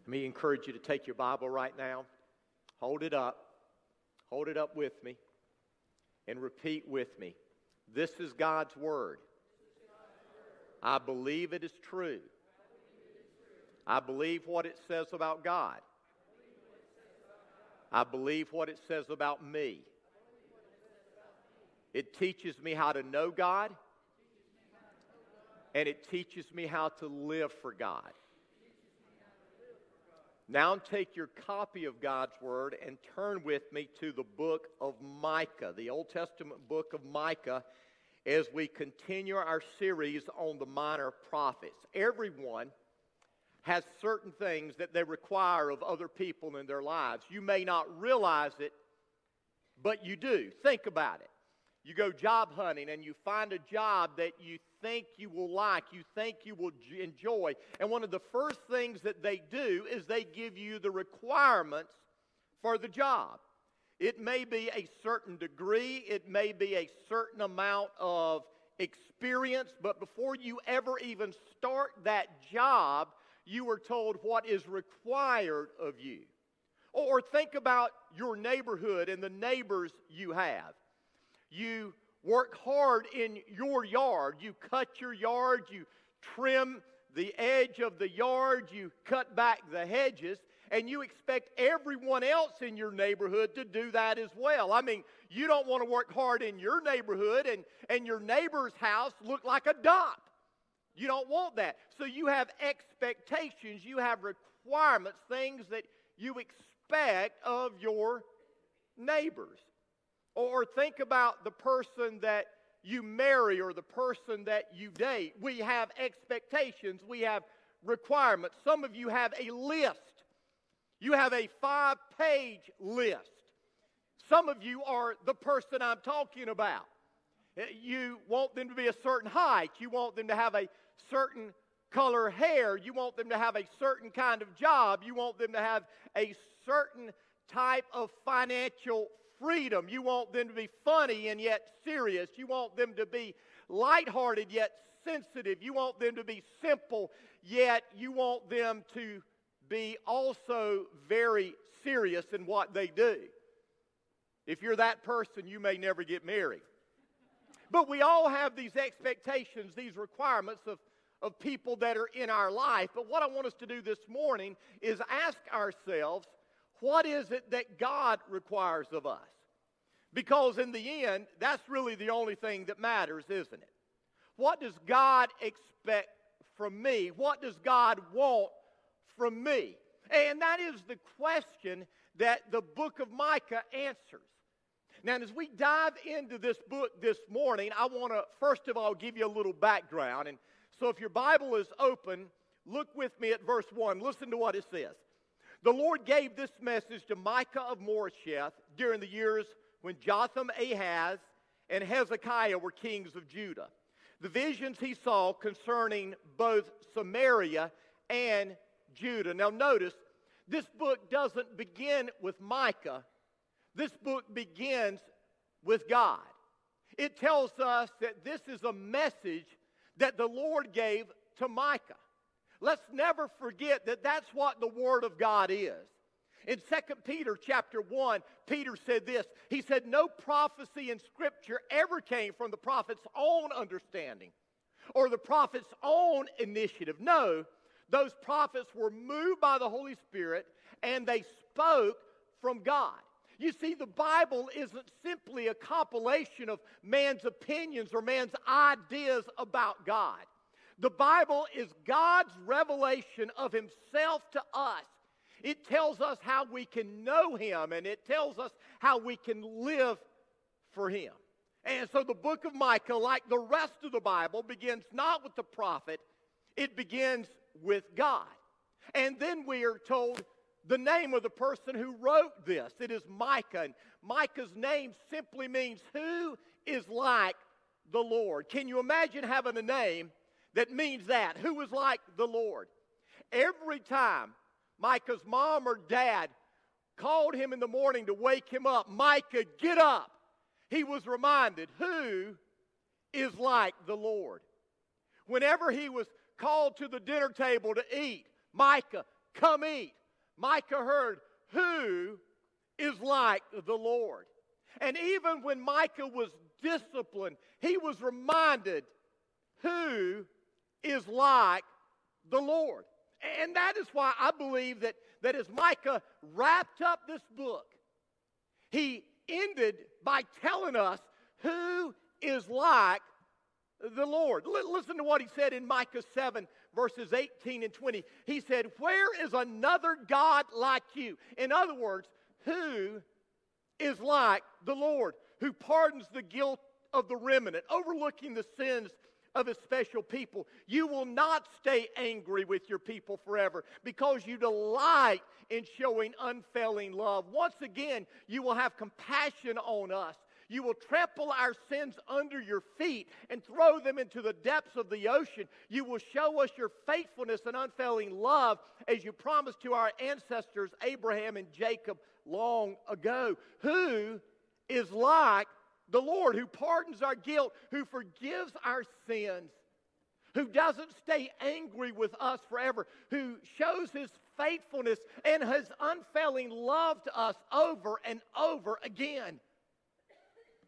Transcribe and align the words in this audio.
Let 0.00 0.08
me 0.08 0.24
encourage 0.24 0.66
you 0.66 0.72
to 0.72 0.78
take 0.78 1.06
your 1.06 1.14
Bible 1.14 1.48
right 1.48 1.76
now, 1.76 2.04
hold 2.80 3.02
it 3.02 3.14
up, 3.14 3.36
hold 4.28 4.48
it 4.48 4.56
up 4.56 4.74
with 4.74 4.92
me, 5.04 5.16
and 6.26 6.40
repeat 6.40 6.88
with 6.88 7.18
me. 7.18 7.34
This 7.92 8.12
is 8.18 8.32
God's 8.32 8.76
Word. 8.76 9.18
I 10.82 10.98
believe 10.98 11.52
it 11.52 11.62
is 11.62 11.72
true. 11.82 12.20
I 13.86 14.00
believe 14.00 14.42
what 14.46 14.66
it 14.66 14.78
says 14.88 15.06
about 15.12 15.44
God. 15.44 15.78
I 17.92 18.04
believe 18.04 18.52
what 18.52 18.68
it 18.68 18.78
says 18.86 19.10
about 19.10 19.44
me. 19.44 19.80
It 21.92 22.16
teaches 22.16 22.60
me 22.62 22.72
how 22.72 22.92
to 22.92 23.02
know 23.02 23.30
God, 23.30 23.72
and 25.74 25.88
it 25.88 26.08
teaches 26.08 26.52
me 26.54 26.66
how 26.66 26.90
to 27.00 27.08
live 27.08 27.52
for 27.52 27.72
God. 27.72 28.10
Now 30.52 30.74
take 30.74 31.14
your 31.14 31.28
copy 31.46 31.84
of 31.84 32.00
God's 32.00 32.32
Word 32.42 32.74
and 32.84 32.98
turn 33.14 33.44
with 33.44 33.62
me 33.72 33.88
to 34.00 34.10
the 34.10 34.24
book 34.36 34.66
of 34.80 34.94
Micah, 35.00 35.72
the 35.76 35.90
Old 35.90 36.10
Testament 36.10 36.68
book 36.68 36.92
of 36.92 37.04
Micah, 37.04 37.62
as 38.26 38.46
we 38.52 38.66
continue 38.66 39.36
our 39.36 39.62
series 39.78 40.22
on 40.36 40.58
the 40.58 40.66
minor 40.66 41.12
prophets. 41.28 41.86
Everyone 41.94 42.72
has 43.62 43.84
certain 44.02 44.32
things 44.40 44.74
that 44.78 44.92
they 44.92 45.04
require 45.04 45.70
of 45.70 45.84
other 45.84 46.08
people 46.08 46.56
in 46.56 46.66
their 46.66 46.82
lives. 46.82 47.22
You 47.28 47.42
may 47.42 47.62
not 47.62 47.86
realize 48.00 48.54
it, 48.58 48.72
but 49.80 50.04
you 50.04 50.16
do. 50.16 50.50
Think 50.64 50.86
about 50.86 51.20
it. 51.20 51.29
You 51.82 51.94
go 51.94 52.12
job 52.12 52.52
hunting 52.54 52.90
and 52.90 53.04
you 53.04 53.14
find 53.24 53.52
a 53.52 53.58
job 53.58 54.10
that 54.18 54.32
you 54.38 54.58
think 54.82 55.06
you 55.16 55.30
will 55.30 55.50
like, 55.50 55.84
you 55.92 56.02
think 56.14 56.38
you 56.44 56.54
will 56.54 56.72
enjoy. 56.98 57.54
And 57.78 57.90
one 57.90 58.04
of 58.04 58.10
the 58.10 58.20
first 58.32 58.60
things 58.70 59.00
that 59.02 59.22
they 59.22 59.42
do 59.50 59.86
is 59.90 60.04
they 60.04 60.24
give 60.24 60.58
you 60.58 60.78
the 60.78 60.90
requirements 60.90 61.92
for 62.62 62.76
the 62.76 62.88
job. 62.88 63.38
It 63.98 64.18
may 64.18 64.44
be 64.44 64.70
a 64.74 64.88
certain 65.02 65.36
degree, 65.36 66.04
it 66.08 66.28
may 66.28 66.52
be 66.52 66.74
a 66.74 66.88
certain 67.08 67.42
amount 67.42 67.90
of 67.98 68.42
experience, 68.78 69.72
but 69.82 70.00
before 70.00 70.34
you 70.34 70.58
ever 70.66 70.98
even 70.98 71.34
start 71.58 71.90
that 72.04 72.28
job, 72.50 73.08
you 73.44 73.68
are 73.70 73.78
told 73.78 74.16
what 74.22 74.46
is 74.46 74.66
required 74.66 75.68
of 75.78 76.00
you. 76.00 76.20
Or 76.92 77.20
think 77.20 77.54
about 77.54 77.90
your 78.16 78.36
neighborhood 78.36 79.08
and 79.08 79.22
the 79.22 79.30
neighbors 79.30 79.92
you 80.08 80.32
have. 80.32 80.72
You 81.50 81.94
work 82.22 82.56
hard 82.64 83.06
in 83.14 83.38
your 83.48 83.84
yard. 83.84 84.36
You 84.40 84.54
cut 84.70 85.00
your 85.00 85.12
yard, 85.12 85.64
you 85.70 85.86
trim 86.34 86.82
the 87.14 87.34
edge 87.38 87.80
of 87.80 87.98
the 87.98 88.08
yard, 88.08 88.68
you 88.72 88.92
cut 89.04 89.34
back 89.34 89.60
the 89.72 89.84
hedges, 89.84 90.38
and 90.70 90.88
you 90.88 91.02
expect 91.02 91.48
everyone 91.58 92.22
else 92.22 92.52
in 92.60 92.76
your 92.76 92.92
neighborhood 92.92 93.54
to 93.56 93.64
do 93.64 93.90
that 93.90 94.18
as 94.18 94.30
well. 94.36 94.72
I 94.72 94.80
mean, 94.82 95.02
you 95.28 95.46
don't 95.46 95.66
want 95.66 95.82
to 95.82 95.90
work 95.90 96.12
hard 96.12 96.42
in 96.42 96.58
your 96.58 96.80
neighborhood 96.82 97.46
and, 97.46 97.64
and 97.88 98.06
your 98.06 98.20
neighbor's 98.20 98.74
house 98.78 99.12
look 99.24 99.44
like 99.44 99.66
a 99.66 99.74
dump. 99.74 100.20
You 100.94 101.06
don't 101.06 101.28
want 101.28 101.56
that. 101.56 101.76
So 101.98 102.04
you 102.04 102.26
have 102.26 102.48
expectations, 102.60 103.84
you 103.84 103.98
have 103.98 104.20
requirements, 104.22 105.18
things 105.28 105.62
that 105.70 105.84
you 106.16 106.34
expect 106.38 107.42
of 107.44 107.72
your 107.80 108.22
neighbors. 108.96 109.58
Or 110.34 110.64
think 110.64 111.00
about 111.00 111.44
the 111.44 111.50
person 111.50 112.20
that 112.22 112.46
you 112.82 113.02
marry 113.02 113.60
or 113.60 113.72
the 113.72 113.82
person 113.82 114.44
that 114.44 114.64
you 114.72 114.90
date. 114.90 115.34
We 115.40 115.58
have 115.58 115.90
expectations, 115.98 117.02
we 117.06 117.20
have 117.20 117.42
requirements. 117.84 118.56
Some 118.64 118.84
of 118.84 118.94
you 118.94 119.08
have 119.08 119.34
a 119.40 119.50
list. 119.50 120.24
You 121.00 121.12
have 121.12 121.32
a 121.32 121.48
five 121.60 121.96
page 122.18 122.70
list. 122.78 123.30
Some 124.28 124.48
of 124.48 124.62
you 124.62 124.82
are 124.84 125.16
the 125.26 125.34
person 125.34 125.78
I'm 125.80 125.98
talking 126.04 126.48
about. 126.48 126.84
Eh, 127.56 127.64
you 127.82 128.18
want 128.28 128.54
them 128.54 128.68
to 128.68 128.74
be 128.74 128.86
a 128.86 128.94
certain 129.02 129.28
height, 129.28 129.70
you 129.78 129.90
want 129.90 130.14
them 130.14 130.28
to 130.28 130.36
have 130.36 130.54
a 130.54 130.68
certain 131.10 131.52
color 131.90 132.30
hair, 132.30 132.76
you 132.76 132.92
want 132.92 133.16
them 133.16 133.28
to 133.30 133.38
have 133.38 133.56
a 133.56 133.64
certain 133.78 134.10
kind 134.10 134.42
of 134.42 134.54
job, 134.54 135.00
you 135.04 135.14
want 135.14 135.38
them 135.38 135.52
to 135.52 135.58
have 135.58 135.84
a 136.16 136.34
certain 136.64 137.10
type 137.50 137.84
of 137.92 138.10
financial 138.24 139.08
freedom. 139.40 139.86
You 139.88 140.02
want 140.02 140.32
them 140.32 140.48
to 140.48 140.54
be 140.54 140.68
funny 140.84 141.28
and 141.28 141.40
yet 141.40 141.62
serious. 141.84 142.28
You 142.36 142.46
want 142.46 142.76
them 142.76 142.94
to 142.96 143.06
be 143.06 143.34
lighthearted 143.68 144.48
yet 144.50 144.72
sensitive. 145.04 145.62
You 145.62 145.72
want 145.72 145.98
them 145.98 146.16
to 146.16 146.24
be 146.24 146.42
simple, 146.60 147.10
yet 147.42 147.82
you 147.96 148.12
want 148.12 148.50
them 148.50 148.84
to 148.94 149.22
be 149.68 149.96
also 150.06 150.86
very 151.08 151.54
serious 151.82 152.26
in 152.32 152.44
what 152.44 152.74
they 152.74 152.88
do. 152.88 153.16
If 154.46 154.62
you're 154.62 154.76
that 154.76 155.04
person, 155.04 155.46
you 155.46 155.60
may 155.60 155.76
never 155.76 156.02
get 156.02 156.24
married. 156.24 156.62
But 157.70 157.88
we 157.88 158.02
all 158.02 158.28
have 158.28 158.56
these 158.56 158.74
expectations, 158.76 159.72
these 159.76 159.96
requirements 159.96 160.62
of, 160.66 160.78
of 161.22 161.38
people 161.38 161.76
that 161.76 161.96
are 161.96 162.08
in 162.14 162.30
our 162.30 162.50
life. 162.50 162.90
But 162.94 163.08
what 163.08 163.22
I 163.22 163.28
want 163.28 163.46
us 163.46 163.54
to 163.60 163.66
do 163.66 163.80
this 163.80 164.00
morning 164.08 164.56
is 164.82 165.00
ask 165.08 165.38
ourselves 165.54 166.26
what 166.80 167.06
is 167.06 167.30
it 167.30 167.50
that 167.50 167.78
God 167.78 168.20
requires 168.28 168.88
of 168.92 169.06
us? 169.06 169.18
Because 170.12 170.58
in 170.58 170.72
the 170.72 171.04
end, 171.04 171.26
that's 171.38 171.68
really 171.68 171.94
the 171.94 172.10
only 172.10 172.34
thing 172.34 172.64
that 172.66 172.80
matters, 172.80 173.24
isn't 173.28 173.52
it? 173.52 173.68
What 174.36 174.60
does 174.60 174.74
God 174.86 175.28
expect 175.40 176.08
from 176.56 176.82
me? 176.82 177.08
What 177.08 177.42
does 177.42 177.56
God 177.64 178.00
want 178.12 178.50
from 179.16 179.42
me? 179.42 179.76
And 180.10 180.40
that 180.40 180.58
is 180.58 180.82
the 180.88 180.98
question 181.18 181.86
that 182.18 182.40
the 182.50 182.62
book 182.62 182.98
of 182.98 183.12
Micah 183.12 183.62
answers. 183.72 184.22
Now, 185.02 185.16
as 185.16 185.32
we 185.32 185.48
dive 185.56 185.92
into 186.04 186.38
this 186.38 186.56
book 186.68 187.00
this 187.00 187.18
morning, 187.30 187.70
I 187.78 187.86
want 187.86 188.12
to 188.12 188.24
first 188.38 188.68
of 188.68 188.76
all 188.76 188.94
give 188.94 189.16
you 189.16 189.26
a 189.26 189.28
little 189.28 189.52
background. 189.52 190.28
And 190.28 190.38
so, 190.78 190.88
if 190.88 191.00
your 191.00 191.08
Bible 191.08 191.54
is 191.56 191.68
open, 191.78 192.26
look 192.66 192.88
with 192.94 193.12
me 193.20 193.32
at 193.32 193.46
verse 193.46 193.66
1. 193.74 194.00
Listen 194.00 194.30
to 194.30 194.36
what 194.36 194.54
it 194.54 194.64
says. 194.70 194.94
The 195.62 195.72
Lord 195.72 196.06
gave 196.06 196.36
this 196.36 196.50
message 196.60 197.04
to 197.06 197.16
Micah 197.16 197.62
of 197.62 197.80
Moresheth 197.80 198.52
during 198.76 199.00
the 199.00 199.06
years 199.06 199.44
when 199.82 199.96
Jotham, 200.00 200.50
Ahaz, 200.58 201.18
and 201.68 201.84
Hezekiah 201.84 202.56
were 202.56 202.70
kings 202.70 203.14
of 203.14 203.28
Judah. 203.28 203.68
The 204.22 204.28
visions 204.28 204.78
he 204.80 204.94
saw 204.94 205.32
concerning 205.34 206.14
both 206.38 206.70
Samaria 206.94 207.70
and 208.08 208.56
Judah. 208.94 209.34
Now, 209.34 209.50
notice, 209.50 209.94
this 210.48 210.66
book 210.78 211.10
doesn't 211.10 211.56
begin 211.56 212.10
with 212.22 212.40
Micah, 212.40 213.04
this 213.74 213.92
book 214.02 214.24
begins 214.34 215.00
with 215.62 215.88
God. 215.88 216.20
It 216.98 217.18
tells 217.18 217.52
us 217.58 217.88
that 218.00 218.24
this 218.24 218.40
is 218.48 218.64
a 218.64 218.72
message 218.72 219.46
that 219.98 220.16
the 220.16 220.26
Lord 220.26 220.72
gave 220.72 221.06
to 221.38 221.48
Micah. 221.48 221.94
Let's 222.60 222.82
never 222.92 223.28
forget 223.38 223.86
that 223.86 224.02
that's 224.02 224.28
what 224.34 224.60
the 224.60 224.68
Word 224.68 225.04
of 225.04 225.18
God 225.18 225.50
is. 225.50 225.86
In 226.46 226.58
2 226.58 226.94
Peter 227.04 227.38
chapter 227.40 227.80
1, 227.80 228.20
Peter 228.46 228.74
said 228.86 229.06
this. 229.06 229.26
He 229.48 229.62
said, 229.62 229.86
No 229.86 230.08
prophecy 230.08 230.90
in 230.90 230.98
Scripture 230.98 231.60
ever 231.70 232.00
came 232.00 232.32
from 232.32 232.50
the 232.50 232.56
prophet's 232.56 233.06
own 233.16 233.50
understanding 233.52 234.30
or 234.94 235.08
the 235.08 235.18
prophet's 235.18 235.72
own 235.82 236.26
initiative. 236.38 236.96
No, 236.98 237.44
those 237.90 238.12
prophets 238.22 238.70
were 238.74 238.90
moved 238.90 239.40
by 239.40 239.58
the 239.58 239.68
Holy 239.68 239.94
Spirit 239.94 240.46
and 240.82 241.06
they 241.06 241.24
spoke 241.50 241.96
from 242.40 242.62
God. 242.62 242.94
You 243.38 243.52
see, 243.52 243.74
the 243.74 243.86
Bible 243.86 244.50
isn't 244.54 244.90
simply 245.02 245.48
a 245.48 245.54
compilation 245.54 246.50
of 246.50 246.60
man's 246.82 247.24
opinions 247.24 247.90
or 247.94 248.02
man's 248.02 248.34
ideas 248.46 249.24
about 249.38 249.86
God. 249.86 250.20
The 250.80 250.90
Bible 250.90 251.46
is 251.54 251.68
God's 251.86 252.32
revelation 252.46 253.30
of 253.36 253.52
Himself 253.52 254.22
to 254.32 254.42
us. 254.54 254.84
It 255.42 255.66
tells 255.66 256.00
us 256.00 256.18
how 256.22 256.46
we 256.50 256.64
can 256.64 257.04
know 257.04 257.36
Him 257.36 257.72
and 257.72 257.86
it 257.86 258.06
tells 258.06 258.38
us 258.38 258.50
how 258.78 258.98
we 258.98 259.16
can 259.16 259.42
live 259.42 259.98
for 260.72 260.90
Him. 260.90 261.12
And 261.64 261.88
so 261.92 262.02
the 262.02 262.14
book 262.14 262.44
of 262.46 262.54
Micah, 262.54 262.96
like 262.96 263.22
the 263.28 263.38
rest 263.38 263.74
of 263.84 263.92
the 263.92 264.00
Bible, 264.00 264.42
begins 264.42 264.84
not 264.92 265.22
with 265.22 265.34
the 265.36 265.42
prophet, 265.42 266.00
it 266.56 266.76
begins 266.76 267.26
with 267.62 267.84
God. 267.94 268.26
And 268.94 269.18
then 269.18 269.44
we 269.46 269.64
are 269.64 269.78
told 269.86 270.22
the 270.66 270.78
name 270.78 271.12
of 271.14 271.22
the 271.22 271.30
person 271.30 271.74
who 271.74 271.94
wrote 272.00 272.46
this. 272.46 272.72
It 272.80 272.90
is 272.90 273.02
Micah. 273.08 273.62
And 273.64 273.74
Micah's 274.02 274.54
name 274.56 274.92
simply 275.10 275.48
means 275.48 275.80
who 275.92 276.36
is 276.66 276.88
like 276.88 277.36
the 277.92 278.00
Lord. 278.00 278.48
Can 278.48 278.68
you 278.68 278.78
imagine 278.78 279.24
having 279.24 279.56
a 279.58 279.62
name 279.62 280.10
that 280.54 280.70
means 280.70 281.06
that? 281.06 281.36
Who 281.38 281.60
is 281.60 281.70
like 281.70 282.00
the 282.16 282.26
Lord? 282.26 282.68
Every 283.32 283.78
time 283.78 284.32
Micah's 284.80 285.20
mom 285.26 285.66
or 285.66 285.78
dad 285.88 286.30
called 286.96 287.34
him 287.34 287.52
in 287.52 287.60
the 287.60 287.68
morning 287.68 288.06
to 288.06 288.14
wake 288.14 288.48
him 288.48 288.66
up. 288.66 288.88
Micah, 288.90 289.44
get 289.60 289.78
up. 289.78 290.10
He 290.68 290.84
was 290.84 291.06
reminded 291.06 291.68
who 291.78 292.34
is 293.12 293.36
like 293.38 293.74
the 293.86 293.96
Lord. 293.96 294.40
Whenever 295.26 295.70
he 295.70 295.88
was 295.88 296.06
called 296.38 296.76
to 296.76 296.88
the 296.88 297.00
dinner 297.00 297.30
table 297.30 297.74
to 297.74 297.84
eat, 297.98 298.26
Micah, 298.52 299.04
come 299.34 299.64
eat. 299.64 299.92
Micah 300.36 300.76
heard, 300.76 301.18
Who 301.52 302.18
is 302.78 303.00
like 303.00 303.42
the 303.66 303.74
Lord? 303.74 304.26
And 304.80 304.96
even 304.96 305.42
when 305.42 305.60
Micah 305.60 306.06
was 306.06 306.30
disciplined, 306.62 307.36
he 307.60 307.76
was 307.76 308.00
reminded, 308.00 308.84
Who 309.62 310.24
is 310.82 311.06
like 311.08 311.64
the 312.30 312.40
Lord? 312.40 312.84
And 313.40 313.54
that 313.56 313.76
is 313.76 313.86
why 313.92 314.12
I 314.18 314.30
believe 314.30 314.80
that, 314.80 314.94
that 315.22 315.34
as 315.34 315.50
Micah 315.50 316.02
wrapped 316.34 316.80
up 316.80 317.00
this 317.06 317.22
book, 317.36 317.66
he 318.70 319.04
ended 319.28 319.76
by 320.04 320.22
telling 320.40 320.76
us 320.76 321.00
who 321.42 321.94
is 322.22 322.48
like 322.48 323.02
the 323.96 324.06
Lord. 324.06 324.44
L- 324.46 324.72
listen 324.72 324.96
to 324.96 325.04
what 325.04 325.20
he 325.20 325.28
said 325.34 325.52
in 325.52 325.66
Micah 325.66 326.02
7, 326.14 326.46
verses 326.74 327.12
18 327.12 327.62
and 327.62 327.72
20. 327.72 328.04
He 328.26 328.40
said, 328.40 328.66
Where 328.78 329.24
is 329.24 329.34
another 329.34 329.96
God 330.08 330.46
like 330.56 330.82
you? 330.94 331.16
In 331.38 331.52
other 331.52 331.74
words, 331.74 332.08
who 332.44 333.00
is 333.78 334.00
like 334.00 334.42
the 334.64 334.74
Lord, 334.74 335.14
who 335.40 335.52
pardons 335.52 336.06
the 336.12 336.22
guilt 336.22 336.60
of 336.92 337.08
the 337.08 337.16
remnant, 337.16 337.64
overlooking 337.70 338.34
the 338.34 338.44
sins 338.56 338.90
of 339.34 339.46
his 339.46 339.56
special 339.58 340.02
people. 340.02 340.46
You 340.66 340.86
will 340.86 341.04
not 341.04 341.48
stay 341.60 341.88
angry 341.96 342.44
with 342.44 342.68
your 342.68 342.78
people 342.78 343.18
forever 343.24 343.64
because 343.84 344.26
you 344.26 344.36
delight 344.36 345.22
in 345.50 345.64
showing 345.78 346.12
unfailing 346.20 346.92
love. 346.92 347.26
Once 347.32 347.54
again, 347.62 348.06
you 348.26 348.42
will 348.42 348.54
have 348.54 348.76
compassion 348.76 349.58
on 349.58 349.92
us. 349.92 350.16
You 350.48 350.64
will 350.64 350.74
trample 350.74 351.30
our 351.30 351.52
sins 351.68 351.94
under 352.08 352.40
your 352.40 352.60
feet 352.76 353.08
and 353.30 353.42
throw 353.42 353.78
them 353.78 353.98
into 353.98 354.20
the 354.20 354.32
depths 354.32 354.76
of 354.76 354.90
the 354.90 355.06
ocean. 355.06 355.46
You 355.68 355.84
will 355.84 356.00
show 356.12 356.42
us 356.42 356.50
your 356.58 356.72
faithfulness 356.86 357.42
and 357.46 357.54
unfailing 357.54 358.20
love 358.20 358.58
as 358.88 359.04
you 359.04 359.12
promised 359.12 359.60
to 359.62 359.74
our 359.74 359.92
ancestors, 360.00 360.72
Abraham 360.82 361.36
and 361.36 361.46
Jacob, 361.52 361.98
long 362.26 362.74
ago. 362.88 363.36
Who 363.60 364.20
is 364.68 364.90
like 364.90 365.46
the 365.90 366.00
Lord 366.00 366.36
who 366.36 366.46
pardons 366.46 367.02
our 367.02 367.14
guilt, 367.14 367.52
who 367.70 367.84
forgives 367.84 368.52
our 368.64 368.82
sins, 369.06 369.50
who 370.34 370.46
doesn't 370.46 370.90
stay 371.02 371.30
angry 371.40 371.92
with 371.92 372.14
us 372.20 372.40
forever, 372.48 372.86
who 373.10 373.36
shows 373.56 373.90
his 373.90 374.10
faithfulness 374.36 374.98
and 375.24 375.42
his 375.42 375.70
unfailing 375.80 376.50
love 376.50 377.02
to 377.04 377.18
us 377.18 377.34
over 377.52 378.00
and 378.04 378.20
over 378.38 378.78
again. 378.82 379.40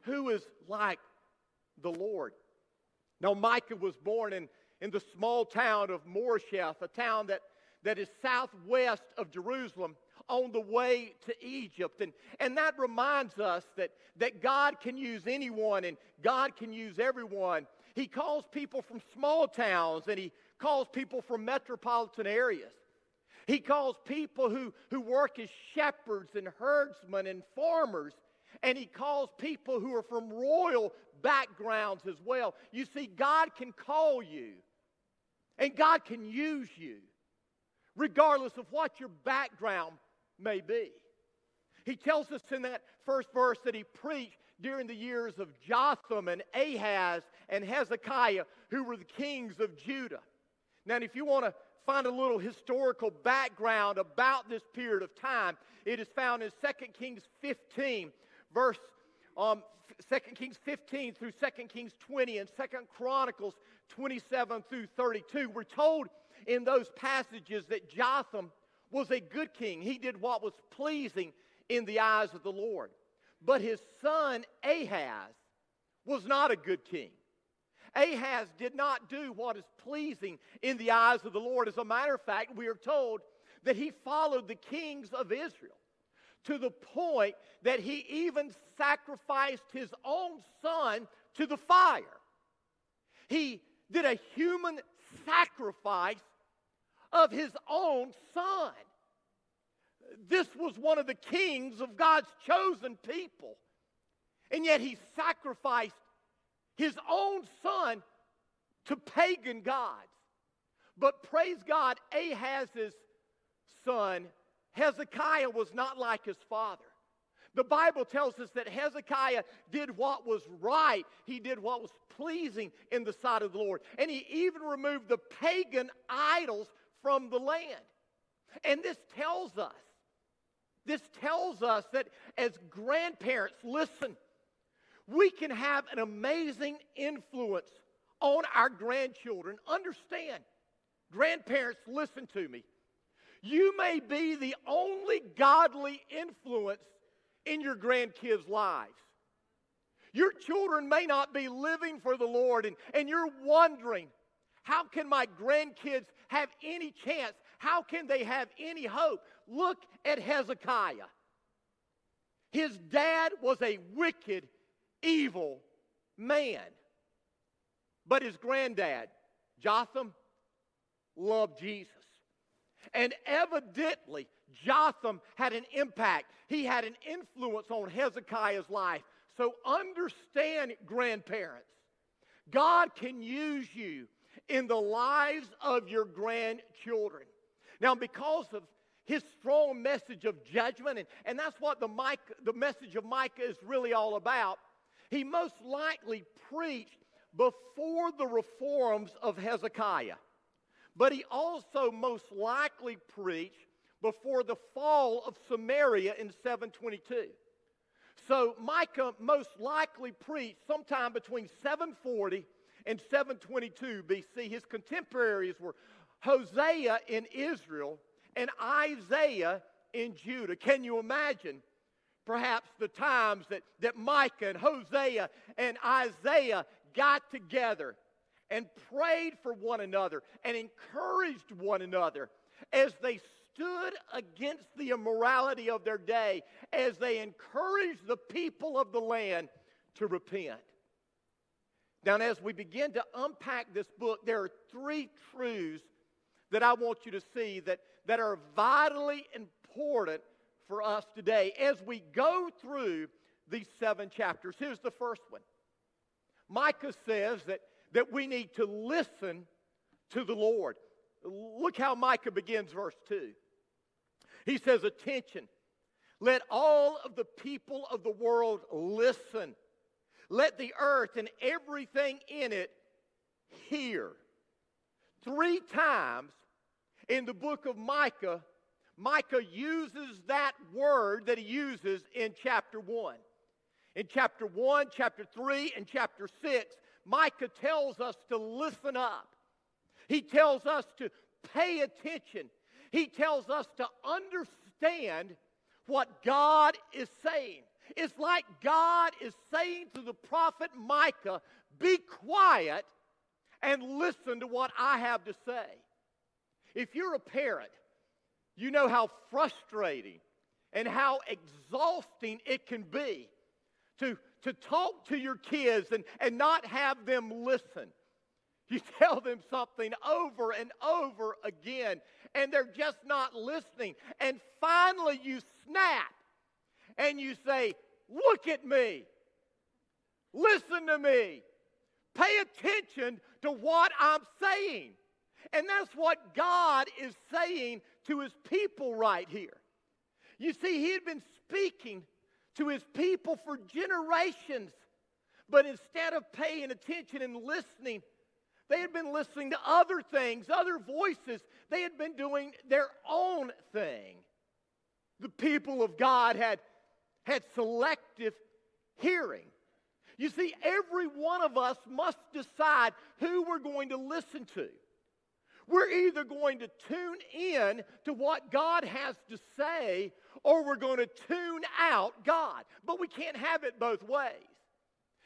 Who 0.02 0.30
is 0.30 0.42
like 0.68 0.98
the 1.82 1.92
Lord? 1.92 2.32
Now, 3.20 3.34
Micah 3.34 3.76
was 3.76 3.96
born 3.96 4.32
in, 4.32 4.48
in 4.80 4.90
the 4.90 5.02
small 5.16 5.44
town 5.44 5.90
of 5.90 6.04
Moresheth, 6.04 6.82
a 6.82 6.88
town 6.88 7.28
that, 7.28 7.40
that 7.84 7.98
is 7.98 8.08
southwest 8.20 9.04
of 9.16 9.30
Jerusalem 9.30 9.94
on 10.28 10.52
the 10.52 10.60
way 10.60 11.14
to 11.26 11.34
Egypt. 11.44 12.00
And, 12.00 12.12
and 12.40 12.56
that 12.56 12.78
reminds 12.78 13.38
us 13.38 13.64
that, 13.76 13.90
that 14.18 14.42
God 14.42 14.80
can 14.80 14.96
use 14.96 15.22
anyone 15.26 15.84
and 15.84 15.96
God 16.22 16.56
can 16.56 16.72
use 16.72 16.98
everyone. 16.98 17.66
He 17.94 18.06
calls 18.06 18.44
people 18.50 18.82
from 18.82 19.00
small 19.14 19.46
towns 19.48 20.04
and 20.08 20.18
He 20.18 20.32
calls 20.58 20.88
people 20.92 21.22
from 21.22 21.44
metropolitan 21.44 22.26
areas. 22.26 22.72
He 23.46 23.58
calls 23.58 23.96
people 24.04 24.48
who, 24.48 24.72
who 24.90 25.00
work 25.00 25.38
as 25.38 25.48
shepherds 25.74 26.36
and 26.36 26.48
herdsmen 26.58 27.26
and 27.26 27.42
farmers. 27.56 28.14
And 28.62 28.78
He 28.78 28.86
calls 28.86 29.30
people 29.38 29.80
who 29.80 29.94
are 29.94 30.02
from 30.02 30.30
royal 30.30 30.92
backgrounds 31.22 32.06
as 32.06 32.16
well. 32.24 32.54
You 32.70 32.86
see, 32.86 33.06
God 33.06 33.54
can 33.56 33.72
call 33.72 34.22
you 34.22 34.52
and 35.58 35.74
God 35.76 36.04
can 36.04 36.24
use 36.24 36.68
you 36.76 36.96
regardless 37.96 38.56
of 38.56 38.66
what 38.70 38.98
your 38.98 39.10
background 39.24 39.92
may 40.42 40.60
be. 40.60 40.90
He 41.84 41.96
tells 41.96 42.30
us 42.30 42.42
in 42.50 42.62
that 42.62 42.82
first 43.04 43.28
verse 43.32 43.58
that 43.64 43.74
he 43.74 43.84
preached 43.84 44.36
during 44.60 44.86
the 44.86 44.94
years 44.94 45.38
of 45.38 45.48
Jotham 45.60 46.28
and 46.28 46.42
Ahaz 46.54 47.22
and 47.48 47.64
Hezekiah, 47.64 48.44
who 48.70 48.84
were 48.84 48.96
the 48.96 49.04
kings 49.04 49.58
of 49.58 49.76
Judah. 49.76 50.20
Now, 50.86 50.96
if 50.96 51.16
you 51.16 51.24
want 51.24 51.44
to 51.44 51.54
find 51.84 52.06
a 52.06 52.10
little 52.10 52.38
historical 52.38 53.10
background 53.10 53.98
about 53.98 54.48
this 54.48 54.62
period 54.72 55.02
of 55.02 55.14
time, 55.14 55.56
it 55.84 55.98
is 55.98 56.08
found 56.14 56.42
in 56.42 56.50
2 56.50 56.86
Kings 56.92 57.22
15, 57.40 58.12
verse 58.54 58.78
um, 59.36 59.62
2 60.08 60.18
Kings 60.34 60.58
15 60.64 61.14
through 61.14 61.32
2 61.32 61.64
Kings 61.68 61.92
20 62.06 62.38
and 62.38 62.48
2 62.56 62.62
Chronicles 62.96 63.54
27 63.90 64.62
through 64.68 64.86
32. 64.96 65.50
We're 65.50 65.64
told 65.64 66.08
in 66.46 66.64
those 66.64 66.88
passages 66.96 67.64
that 67.66 67.90
Jotham 67.90 68.50
was 68.92 69.10
a 69.10 69.20
good 69.20 69.52
king. 69.54 69.80
He 69.80 69.98
did 69.98 70.20
what 70.20 70.42
was 70.42 70.52
pleasing 70.70 71.32
in 71.68 71.84
the 71.84 72.00
eyes 72.00 72.32
of 72.34 72.42
the 72.42 72.52
Lord. 72.52 72.90
But 73.44 73.60
his 73.60 73.80
son 74.00 74.44
Ahaz 74.62 75.34
was 76.04 76.24
not 76.26 76.50
a 76.50 76.56
good 76.56 76.84
king. 76.84 77.10
Ahaz 77.94 78.46
did 78.58 78.74
not 78.74 79.08
do 79.08 79.32
what 79.32 79.56
is 79.56 79.64
pleasing 79.82 80.38
in 80.62 80.76
the 80.76 80.92
eyes 80.92 81.24
of 81.24 81.32
the 81.32 81.40
Lord. 81.40 81.68
As 81.68 81.78
a 81.78 81.84
matter 81.84 82.14
of 82.14 82.22
fact, 82.22 82.56
we 82.56 82.68
are 82.68 82.74
told 82.74 83.20
that 83.64 83.76
he 83.76 83.92
followed 84.04 84.48
the 84.48 84.54
kings 84.54 85.12
of 85.12 85.32
Israel 85.32 85.76
to 86.44 86.58
the 86.58 86.70
point 86.70 87.34
that 87.62 87.80
he 87.80 88.04
even 88.08 88.52
sacrificed 88.76 89.64
his 89.72 89.92
own 90.04 90.40
son 90.60 91.06
to 91.36 91.46
the 91.46 91.56
fire. 91.56 92.02
He 93.28 93.60
did 93.90 94.04
a 94.04 94.18
human 94.34 94.80
sacrifice 95.24 96.16
of 97.12 97.30
his 97.30 97.50
own 97.68 98.12
son. 98.32 98.72
This 100.28 100.46
was 100.56 100.78
one 100.78 100.98
of 100.98 101.06
the 101.06 101.14
kings 101.14 101.80
of 101.80 101.96
God's 101.96 102.28
chosen 102.46 102.96
people. 102.96 103.56
And 104.50 104.64
yet 104.64 104.80
he 104.80 104.96
sacrificed 105.16 105.94
his 106.76 106.94
own 107.10 107.42
son 107.62 108.02
to 108.86 108.96
pagan 108.96 109.62
gods. 109.62 110.08
But 110.98 111.22
praise 111.22 111.58
God, 111.66 111.98
Ahaz's 112.12 112.94
son, 113.84 114.26
Hezekiah, 114.72 115.50
was 115.50 115.72
not 115.72 115.98
like 115.98 116.24
his 116.24 116.36
father. 116.48 116.84
The 117.54 117.64
Bible 117.64 118.04
tells 118.04 118.38
us 118.38 118.48
that 118.54 118.68
Hezekiah 118.68 119.42
did 119.70 119.96
what 119.96 120.26
was 120.26 120.42
right. 120.60 121.04
He 121.26 121.38
did 121.38 121.58
what 121.58 121.82
was 121.82 121.90
pleasing 122.16 122.72
in 122.90 123.04
the 123.04 123.12
sight 123.12 123.42
of 123.42 123.52
the 123.52 123.58
Lord. 123.58 123.82
And 123.98 124.10
he 124.10 124.26
even 124.30 124.62
removed 124.62 125.08
the 125.08 125.18
pagan 125.40 125.90
idols 126.08 126.68
from 127.02 127.30
the 127.30 127.38
land. 127.38 127.84
And 128.64 128.82
this 128.82 128.96
tells 129.16 129.58
us, 129.58 129.72
this 130.84 131.02
tells 131.20 131.62
us 131.62 131.84
that 131.92 132.08
as 132.36 132.52
grandparents, 132.70 133.56
listen, 133.62 134.16
we 135.06 135.30
can 135.30 135.50
have 135.50 135.84
an 135.92 135.98
amazing 135.98 136.78
influence 136.96 137.70
on 138.20 138.44
our 138.54 138.68
grandchildren. 138.68 139.56
Understand, 139.68 140.42
grandparents, 141.12 141.80
listen 141.86 142.26
to 142.34 142.48
me. 142.48 142.64
You 143.42 143.76
may 143.76 144.00
be 144.00 144.36
the 144.36 144.54
only 144.66 145.20
godly 145.36 146.00
influence 146.10 146.82
in 147.44 147.60
your 147.60 147.74
grandkids' 147.74 148.48
lives. 148.48 148.92
Your 150.12 150.32
children 150.32 150.88
may 150.88 151.06
not 151.06 151.32
be 151.32 151.48
living 151.48 151.98
for 151.98 152.16
the 152.16 152.26
Lord, 152.26 152.66
and, 152.66 152.76
and 152.94 153.08
you're 153.08 153.30
wondering, 153.44 154.08
how 154.62 154.84
can 154.84 155.08
my 155.08 155.26
grandkids 155.40 156.06
have 156.28 156.48
any 156.64 156.92
chance? 157.04 157.34
How 157.58 157.82
can 157.82 158.06
they 158.06 158.24
have 158.24 158.48
any 158.58 158.86
hope? 158.86 159.20
Look 159.48 159.78
at 160.04 160.18
Hezekiah. 160.18 161.08
His 162.50 162.76
dad 162.76 163.32
was 163.40 163.58
a 163.62 163.78
wicked, 163.94 164.48
evil 165.02 165.60
man. 166.16 166.60
But 168.06 168.22
his 168.22 168.36
granddad, 168.36 169.08
Jotham, 169.60 170.12
loved 171.16 171.58
Jesus. 171.58 171.92
And 172.94 173.14
evidently, 173.26 174.28
Jotham 174.64 175.20
had 175.34 175.52
an 175.52 175.64
impact. 175.72 176.26
He 176.48 176.64
had 176.64 176.84
an 176.84 176.94
influence 177.08 177.70
on 177.70 177.90
Hezekiah's 177.90 178.68
life. 178.68 179.02
So 179.36 179.54
understand, 179.64 180.74
grandparents, 180.84 181.68
God 182.50 182.94
can 182.94 183.22
use 183.22 183.68
you 183.72 184.06
in 184.48 184.66
the 184.66 184.74
lives 184.74 185.48
of 185.60 185.88
your 185.88 186.04
grandchildren. 186.04 187.24
Now, 187.80 187.94
because 187.94 188.46
of 188.52 188.62
his 189.04 189.22
strong 189.38 189.82
message 189.82 190.24
of 190.24 190.44
judgment, 190.44 190.98
and, 190.98 191.08
and 191.24 191.38
that's 191.38 191.60
what 191.60 191.80
the, 191.80 191.88
Micah, 191.88 192.34
the 192.44 192.52
message 192.52 192.94
of 192.96 193.04
Micah 193.04 193.42
is 193.42 193.56
really 193.66 193.92
all 193.92 194.16
about, 194.16 194.58
he 195.10 195.24
most 195.24 195.54
likely 195.64 196.24
preached 196.50 197.04
before 197.36 198.12
the 198.16 198.26
reforms 198.26 199.10
of 199.22 199.36
Hezekiah. 199.36 200.16
But 200.96 201.12
he 201.12 201.24
also 201.30 201.90
most 201.90 202.30
likely 202.30 202.98
preached 203.14 203.66
before 204.02 204.42
the 204.42 204.56
fall 204.74 205.22
of 205.26 205.36
Samaria 205.48 206.14
in 206.18 206.30
722. 206.42 207.28
So 208.28 208.54
Micah 208.60 209.14
most 209.18 209.50
likely 209.58 210.12
preached 210.12 210.66
sometime 210.66 211.12
between 211.12 211.48
740 211.62 212.46
in 212.86 213.00
722 213.10 214.02
BC. 214.06 214.50
His 214.50 214.64
contemporaries 214.64 215.60
were 215.60 215.74
Hosea 216.20 217.00
in 217.08 217.26
Israel 217.32 217.98
and 218.36 218.50
Isaiah 218.62 219.62
in 219.92 220.14
Judah. 220.16 220.56
Can 220.56 220.84
you 220.84 220.98
imagine 220.98 221.62
perhaps 222.24 222.70
the 222.78 222.88
times 222.88 223.46
that, 223.50 223.62
that 223.80 223.96
Micah 223.96 224.48
and 224.48 224.58
Hosea 224.58 225.28
and 225.58 225.76
Isaiah 225.84 226.64
got 226.94 227.22
together 227.30 227.96
and 228.50 228.66
prayed 228.92 229.34
for 229.42 229.54
one 229.54 229.80
another 229.80 230.22
and 230.44 230.56
encouraged 230.56 231.50
one 231.58 231.82
another 231.82 232.28
as 232.72 232.92
they 233.02 233.20
stood 233.54 233.94
against 234.12 234.64
the 234.76 234.90
immorality 234.90 235.70
of 235.70 235.84
their 235.84 235.98
day, 235.98 236.42
as 236.72 236.96
they 236.98 237.18
encouraged 237.18 238.06
the 238.06 238.16
people 238.16 238.78
of 238.78 238.92
the 238.92 239.00
land 239.00 239.48
to 239.94 240.06
repent. 240.06 240.60
Now, 242.04 242.16
as 242.16 242.42
we 242.42 242.52
begin 242.52 242.92
to 242.92 243.04
unpack 243.14 243.72
this 243.72 243.86
book, 243.98 244.26
there 244.26 244.42
are 244.42 244.50
three 244.70 245.08
truths 245.30 245.84
that 246.50 246.62
I 246.62 246.74
want 246.74 246.98
you 247.04 247.12
to 247.12 247.22
see 247.34 247.60
that, 247.60 247.80
that 248.06 248.18
are 248.18 248.38
vitally 248.56 249.26
important 249.34 250.20
for 250.66 250.82
us 250.82 251.04
today 251.14 251.52
as 251.60 251.76
we 251.86 252.02
go 252.12 252.50
through 252.60 253.08
these 253.48 253.66
seven 253.78 254.10
chapters. 254.10 254.56
Here's 254.58 254.80
the 254.80 254.90
first 254.90 255.22
one 255.30 255.42
Micah 256.48 256.92
says 257.06 257.40
that, 257.46 257.60
that 257.92 258.12
we 258.12 258.26
need 258.26 258.54
to 258.56 258.66
listen 258.66 259.46
to 260.10 260.24
the 260.24 260.34
Lord. 260.34 260.76
Look 261.24 261.76
how 261.76 261.94
Micah 261.94 262.32
begins 262.32 262.72
verse 262.72 262.96
2. 263.08 263.30
He 264.44 264.58
says, 264.58 264.82
Attention, 264.82 265.48
let 266.20 266.42
all 266.50 266.98
of 267.04 267.14
the 267.14 267.24
people 267.24 267.86
of 267.90 268.02
the 268.02 268.10
world 268.10 268.62
listen. 268.72 269.54
Let 270.32 270.56
the 270.56 270.72
earth 270.80 271.18
and 271.18 271.28
everything 271.42 272.18
in 272.26 272.52
it 272.54 272.70
hear. 273.68 274.12
Three 275.22 275.60
times 275.74 276.32
in 277.10 277.26
the 277.26 277.34
book 277.34 277.66
of 277.66 277.76
Micah, 277.76 278.42
Micah 278.96 279.44
uses 279.44 280.22
that 280.28 280.52
word 280.72 281.26
that 281.26 281.36
he 281.36 281.44
uses 281.44 282.00
in 282.14 282.32
chapter 282.42 282.80
1. 282.80 283.16
In 283.94 284.08
chapter 284.08 284.46
1, 284.46 284.86
chapter 284.96 285.26
3, 285.34 285.74
and 285.76 285.86
chapter 285.86 286.26
6, 286.40 286.76
Micah 287.04 287.48
tells 287.60 288.00
us 288.00 288.16
to 288.30 288.38
listen 288.38 288.96
up. 288.96 289.28
He 290.08 290.22
tells 290.22 290.64
us 290.64 290.86
to 290.96 291.10
pay 291.52 291.80
attention. 291.80 292.48
He 292.90 293.06
tells 293.06 293.50
us 293.50 293.66
to 293.76 293.86
understand 294.02 295.36
what 295.84 296.22
God 296.24 296.78
is 296.94 297.10
saying. 297.22 297.64
It's 297.96 298.18
like 298.18 298.44
God 298.62 299.12
is 299.20 299.34
saying 299.52 299.86
to 299.94 300.02
the 300.02 300.14
prophet 300.14 300.70
Micah, 300.76 301.40
Be 301.78 301.98
quiet 301.98 302.84
and 303.62 303.82
listen 303.82 304.40
to 304.40 304.46
what 304.46 304.70
I 304.78 304.98
have 304.98 305.24
to 305.24 305.34
say. 305.46 305.66
If 306.74 306.94
you're 306.94 307.14
a 307.14 307.20
parent, 307.20 307.70
you 308.56 308.70
know 308.70 308.88
how 308.88 309.10
frustrating 309.30 310.20
and 310.72 310.88
how 310.88 311.20
exhausting 311.26 312.40
it 312.46 312.66
can 312.66 312.82
be 312.82 313.28
to, 313.98 314.16
to 314.42 314.52
talk 314.52 315.06
to 315.08 315.16
your 315.16 315.36
kids 315.36 315.92
and, 315.92 316.04
and 316.20 316.38
not 316.38 316.64
have 316.66 317.04
them 317.04 317.30
listen. 317.44 317.88
You 318.68 318.80
tell 318.98 319.20
them 319.20 319.40
something 319.50 319.92
over 320.08 320.52
and 320.52 320.72
over 320.82 321.36
again, 321.44 322.00
and 322.34 322.52
they're 322.52 322.70
just 322.76 322.98
not 323.06 323.34
listening. 323.34 323.94
And 324.20 324.40
finally, 324.60 325.20
you 325.22 325.40
snap 325.68 326.12
and 326.98 327.20
you 327.20 327.34
say, 327.46 327.74
Look 328.08 328.46
at 328.46 328.64
me. 328.64 329.04
Listen 330.34 330.86
to 330.86 330.98
me. 330.98 331.42
Pay 332.14 332.38
attention 332.40 333.20
to 333.42 333.50
what 333.50 333.90
I'm 333.98 334.20
saying. 334.40 334.92
And 335.52 335.68
that's 335.68 335.94
what 335.94 336.34
God 336.34 336.88
is 337.00 337.14
saying 337.32 337.80
to 338.06 338.20
his 338.20 338.32
people 338.48 338.94
right 338.94 339.26
here. 339.28 339.56
You 340.38 340.52
see, 340.52 340.80
he 340.80 340.92
had 340.92 341.04
been 341.04 341.22
speaking 341.36 342.02
to 342.56 342.68
his 342.68 342.82
people 342.94 343.38
for 343.44 343.58
generations, 343.72 344.72
but 345.48 345.66
instead 345.66 346.12
of 346.14 346.30
paying 346.32 346.70
attention 346.70 347.22
and 347.22 347.36
listening, 347.36 348.02
they 348.68 348.80
had 348.80 348.92
been 348.92 349.12
listening 349.12 349.50
to 349.50 349.58
other 349.66 350.00
things, 350.00 350.46
other 350.50 350.78
voices. 350.78 351.42
They 351.70 351.82
had 351.82 351.98
been 351.98 352.16
doing 352.16 352.52
their 352.68 352.88
own 353.08 353.52
thing. 353.72 354.16
The 355.20 355.28
people 355.28 355.82
of 355.82 355.98
God 355.98 356.36
had, 356.36 356.58
had 357.24 357.42
selective 357.54 358.34
hearing. 358.98 359.46
You 360.18 360.28
see, 360.28 360.54
every 360.62 361.06
one 361.06 361.42
of 361.42 361.56
us 361.56 361.76
must 361.88 362.18
decide 362.32 362.92
who 363.18 363.42
we're 363.42 363.58
going 363.58 363.88
to 363.90 363.96
listen 363.96 364.46
to. 364.54 364.68
We're 365.68 365.90
either 365.90 366.24
going 366.24 366.58
to 366.60 366.68
tune 366.88 367.18
in 367.36 367.82
to 368.04 368.12
what 368.12 368.50
God 368.50 368.84
has 368.84 369.16
to 369.30 369.38
say 369.56 370.12
or 370.44 370.64
we're 370.64 370.76
going 370.76 370.98
to 370.98 371.08
tune 371.28 371.62
out 371.80 372.24
God. 372.24 372.64
But 372.84 373.00
we 373.00 373.06
can't 373.06 373.36
have 373.36 373.64
it 373.64 373.78
both 373.78 374.02
ways. 374.02 374.32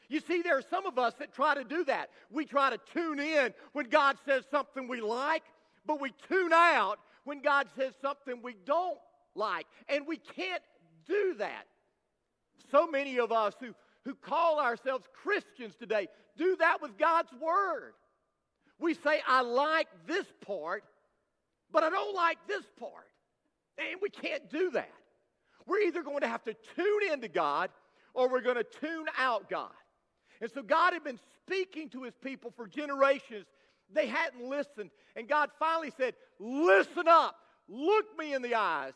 You 0.09 0.21
see, 0.21 0.41
there 0.41 0.57
are 0.57 0.63
some 0.69 0.85
of 0.85 0.97
us 0.97 1.13
that 1.19 1.33
try 1.33 1.55
to 1.55 1.63
do 1.63 1.83
that. 1.85 2.09
We 2.31 2.45
try 2.45 2.69
to 2.69 2.79
tune 2.93 3.19
in 3.19 3.53
when 3.73 3.89
God 3.89 4.17
says 4.25 4.45
something 4.49 4.87
we 4.87 5.01
like, 5.01 5.43
but 5.85 5.99
we 5.99 6.13
tune 6.29 6.53
out 6.53 6.99
when 7.25 7.41
God 7.41 7.67
says 7.77 7.93
something 8.01 8.41
we 8.41 8.55
don't 8.65 8.97
like. 9.35 9.65
And 9.89 10.07
we 10.07 10.17
can't 10.17 10.63
do 11.07 11.35
that. 11.39 11.65
So 12.71 12.87
many 12.87 13.19
of 13.19 13.31
us 13.31 13.53
who, 13.59 13.73
who 14.05 14.15
call 14.15 14.59
ourselves 14.59 15.05
Christians 15.13 15.75
today 15.75 16.07
do 16.37 16.55
that 16.57 16.81
with 16.81 16.97
God's 16.97 17.31
Word. 17.33 17.93
We 18.79 18.93
say, 18.93 19.21
I 19.27 19.41
like 19.41 19.87
this 20.05 20.25
part, 20.45 20.83
but 21.71 21.83
I 21.83 21.89
don't 21.89 22.15
like 22.15 22.37
this 22.47 22.63
part. 22.79 23.07
And 23.77 23.99
we 24.01 24.09
can't 24.09 24.49
do 24.49 24.71
that. 24.71 24.91
We're 25.65 25.81
either 25.81 26.03
going 26.03 26.21
to 26.21 26.27
have 26.27 26.43
to 26.45 26.55
tune 26.75 27.11
into 27.11 27.27
God 27.27 27.69
or 28.13 28.29
we're 28.29 28.41
going 28.41 28.55
to 28.55 28.63
tune 28.63 29.05
out 29.17 29.49
God. 29.49 29.71
And 30.41 30.51
so 30.51 30.61
God 30.61 30.93
had 30.93 31.03
been 31.03 31.19
speaking 31.45 31.89
to 31.89 32.03
his 32.03 32.13
people 32.15 32.51
for 32.55 32.67
generations. 32.67 33.45
They 33.93 34.07
hadn't 34.07 34.47
listened. 34.47 34.91
And 35.15 35.27
God 35.27 35.49
finally 35.59 35.91
said, 35.97 36.13
Listen 36.39 37.07
up, 37.07 37.35
look 37.67 38.05
me 38.17 38.33
in 38.33 38.41
the 38.41 38.55
eyes, 38.55 38.93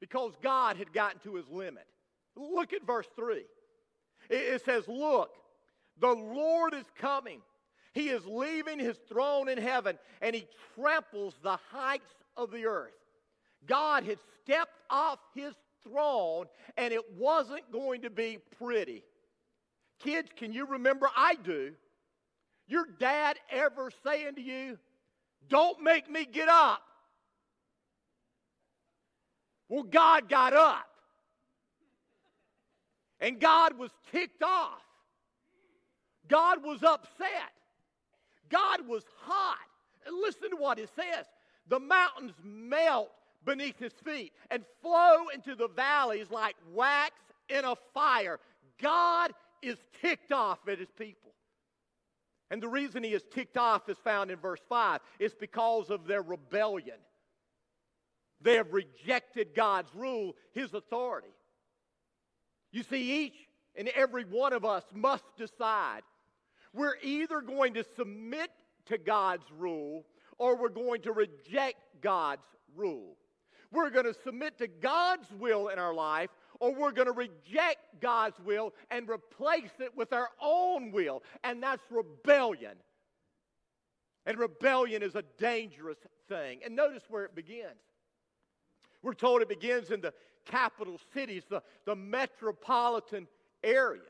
because 0.00 0.32
God 0.42 0.76
had 0.76 0.92
gotten 0.92 1.20
to 1.20 1.34
his 1.34 1.48
limit. 1.48 1.86
Look 2.38 2.72
at 2.72 2.86
verse 2.86 3.08
3. 3.16 3.44
It 4.30 4.64
says, 4.64 4.86
Look, 4.88 5.30
the 5.98 6.14
Lord 6.14 6.74
is 6.74 6.86
coming 6.98 7.40
he 7.98 8.10
is 8.10 8.24
leaving 8.26 8.78
his 8.78 8.96
throne 9.08 9.48
in 9.48 9.58
heaven 9.58 9.98
and 10.20 10.34
he 10.34 10.46
tramples 10.74 11.34
the 11.42 11.58
heights 11.72 12.14
of 12.36 12.52
the 12.52 12.66
earth. 12.66 12.92
God 13.66 14.04
had 14.04 14.18
stepped 14.44 14.78
off 14.88 15.18
his 15.34 15.52
throne 15.82 16.46
and 16.76 16.94
it 16.94 17.02
wasn't 17.16 17.70
going 17.72 18.02
to 18.02 18.10
be 18.10 18.38
pretty. 18.56 19.02
Kids, 19.98 20.28
can 20.36 20.52
you 20.52 20.66
remember? 20.66 21.10
I 21.16 21.34
do. 21.42 21.72
Your 22.68 22.86
dad 23.00 23.36
ever 23.50 23.90
saying 24.04 24.36
to 24.36 24.42
you, 24.42 24.78
Don't 25.48 25.82
make 25.82 26.08
me 26.08 26.24
get 26.24 26.48
up? 26.48 26.82
Well, 29.68 29.82
God 29.82 30.28
got 30.28 30.52
up. 30.52 30.87
And 33.20 33.40
God 33.40 33.78
was 33.78 33.90
ticked 34.12 34.42
off. 34.42 34.82
God 36.28 36.62
was 36.62 36.82
upset. 36.82 37.52
God 38.48 38.86
was 38.86 39.02
hot. 39.20 39.58
And 40.06 40.16
listen 40.20 40.50
to 40.50 40.56
what 40.56 40.78
it 40.78 40.90
says 40.94 41.26
the 41.68 41.80
mountains 41.80 42.32
melt 42.42 43.10
beneath 43.44 43.78
his 43.78 43.92
feet 44.04 44.32
and 44.50 44.64
flow 44.82 45.26
into 45.34 45.54
the 45.54 45.68
valleys 45.68 46.30
like 46.30 46.56
wax 46.72 47.14
in 47.48 47.64
a 47.64 47.74
fire. 47.92 48.38
God 48.80 49.32
is 49.62 49.76
ticked 50.00 50.32
off 50.32 50.58
at 50.68 50.78
his 50.78 50.90
people. 50.98 51.32
And 52.50 52.62
the 52.62 52.68
reason 52.68 53.02
he 53.02 53.12
is 53.12 53.22
ticked 53.34 53.58
off 53.58 53.88
is 53.88 53.98
found 53.98 54.30
in 54.30 54.38
verse 54.38 54.60
5. 54.68 55.00
It's 55.18 55.34
because 55.34 55.90
of 55.90 56.06
their 56.06 56.22
rebellion. 56.22 56.96
They 58.40 58.54
have 58.54 58.72
rejected 58.72 59.54
God's 59.54 59.94
rule, 59.94 60.36
his 60.54 60.72
authority. 60.72 61.28
You 62.78 62.84
see, 62.84 63.24
each 63.24 63.34
and 63.74 63.88
every 63.88 64.24
one 64.24 64.52
of 64.52 64.64
us 64.64 64.84
must 64.94 65.24
decide 65.36 66.02
we're 66.72 66.94
either 67.02 67.40
going 67.40 67.74
to 67.74 67.84
submit 67.96 68.52
to 68.86 68.98
God's 68.98 69.50
rule 69.58 70.04
or 70.38 70.56
we're 70.56 70.68
going 70.68 71.02
to 71.02 71.10
reject 71.10 71.80
God's 72.00 72.46
rule. 72.76 73.16
We're 73.72 73.90
going 73.90 74.04
to 74.04 74.14
submit 74.22 74.58
to 74.58 74.68
God's 74.68 75.26
will 75.40 75.68
in 75.68 75.80
our 75.80 75.92
life 75.92 76.30
or 76.60 76.72
we're 76.72 76.92
going 76.92 77.08
to 77.08 77.12
reject 77.12 78.00
God's 78.00 78.38
will 78.44 78.72
and 78.92 79.08
replace 79.08 79.72
it 79.80 79.96
with 79.96 80.12
our 80.12 80.28
own 80.40 80.92
will. 80.92 81.24
And 81.42 81.60
that's 81.60 81.82
rebellion. 81.90 82.76
And 84.24 84.38
rebellion 84.38 85.02
is 85.02 85.16
a 85.16 85.24
dangerous 85.36 85.98
thing. 86.28 86.60
And 86.64 86.76
notice 86.76 87.02
where 87.08 87.24
it 87.24 87.34
begins. 87.34 87.82
We're 89.02 89.14
told 89.14 89.42
it 89.42 89.48
begins 89.48 89.90
in 89.90 90.00
the 90.00 90.12
capital 90.48 90.98
cities, 91.14 91.44
the, 91.48 91.62
the 91.84 91.94
metropolitan 91.94 93.28
areas 93.62 94.04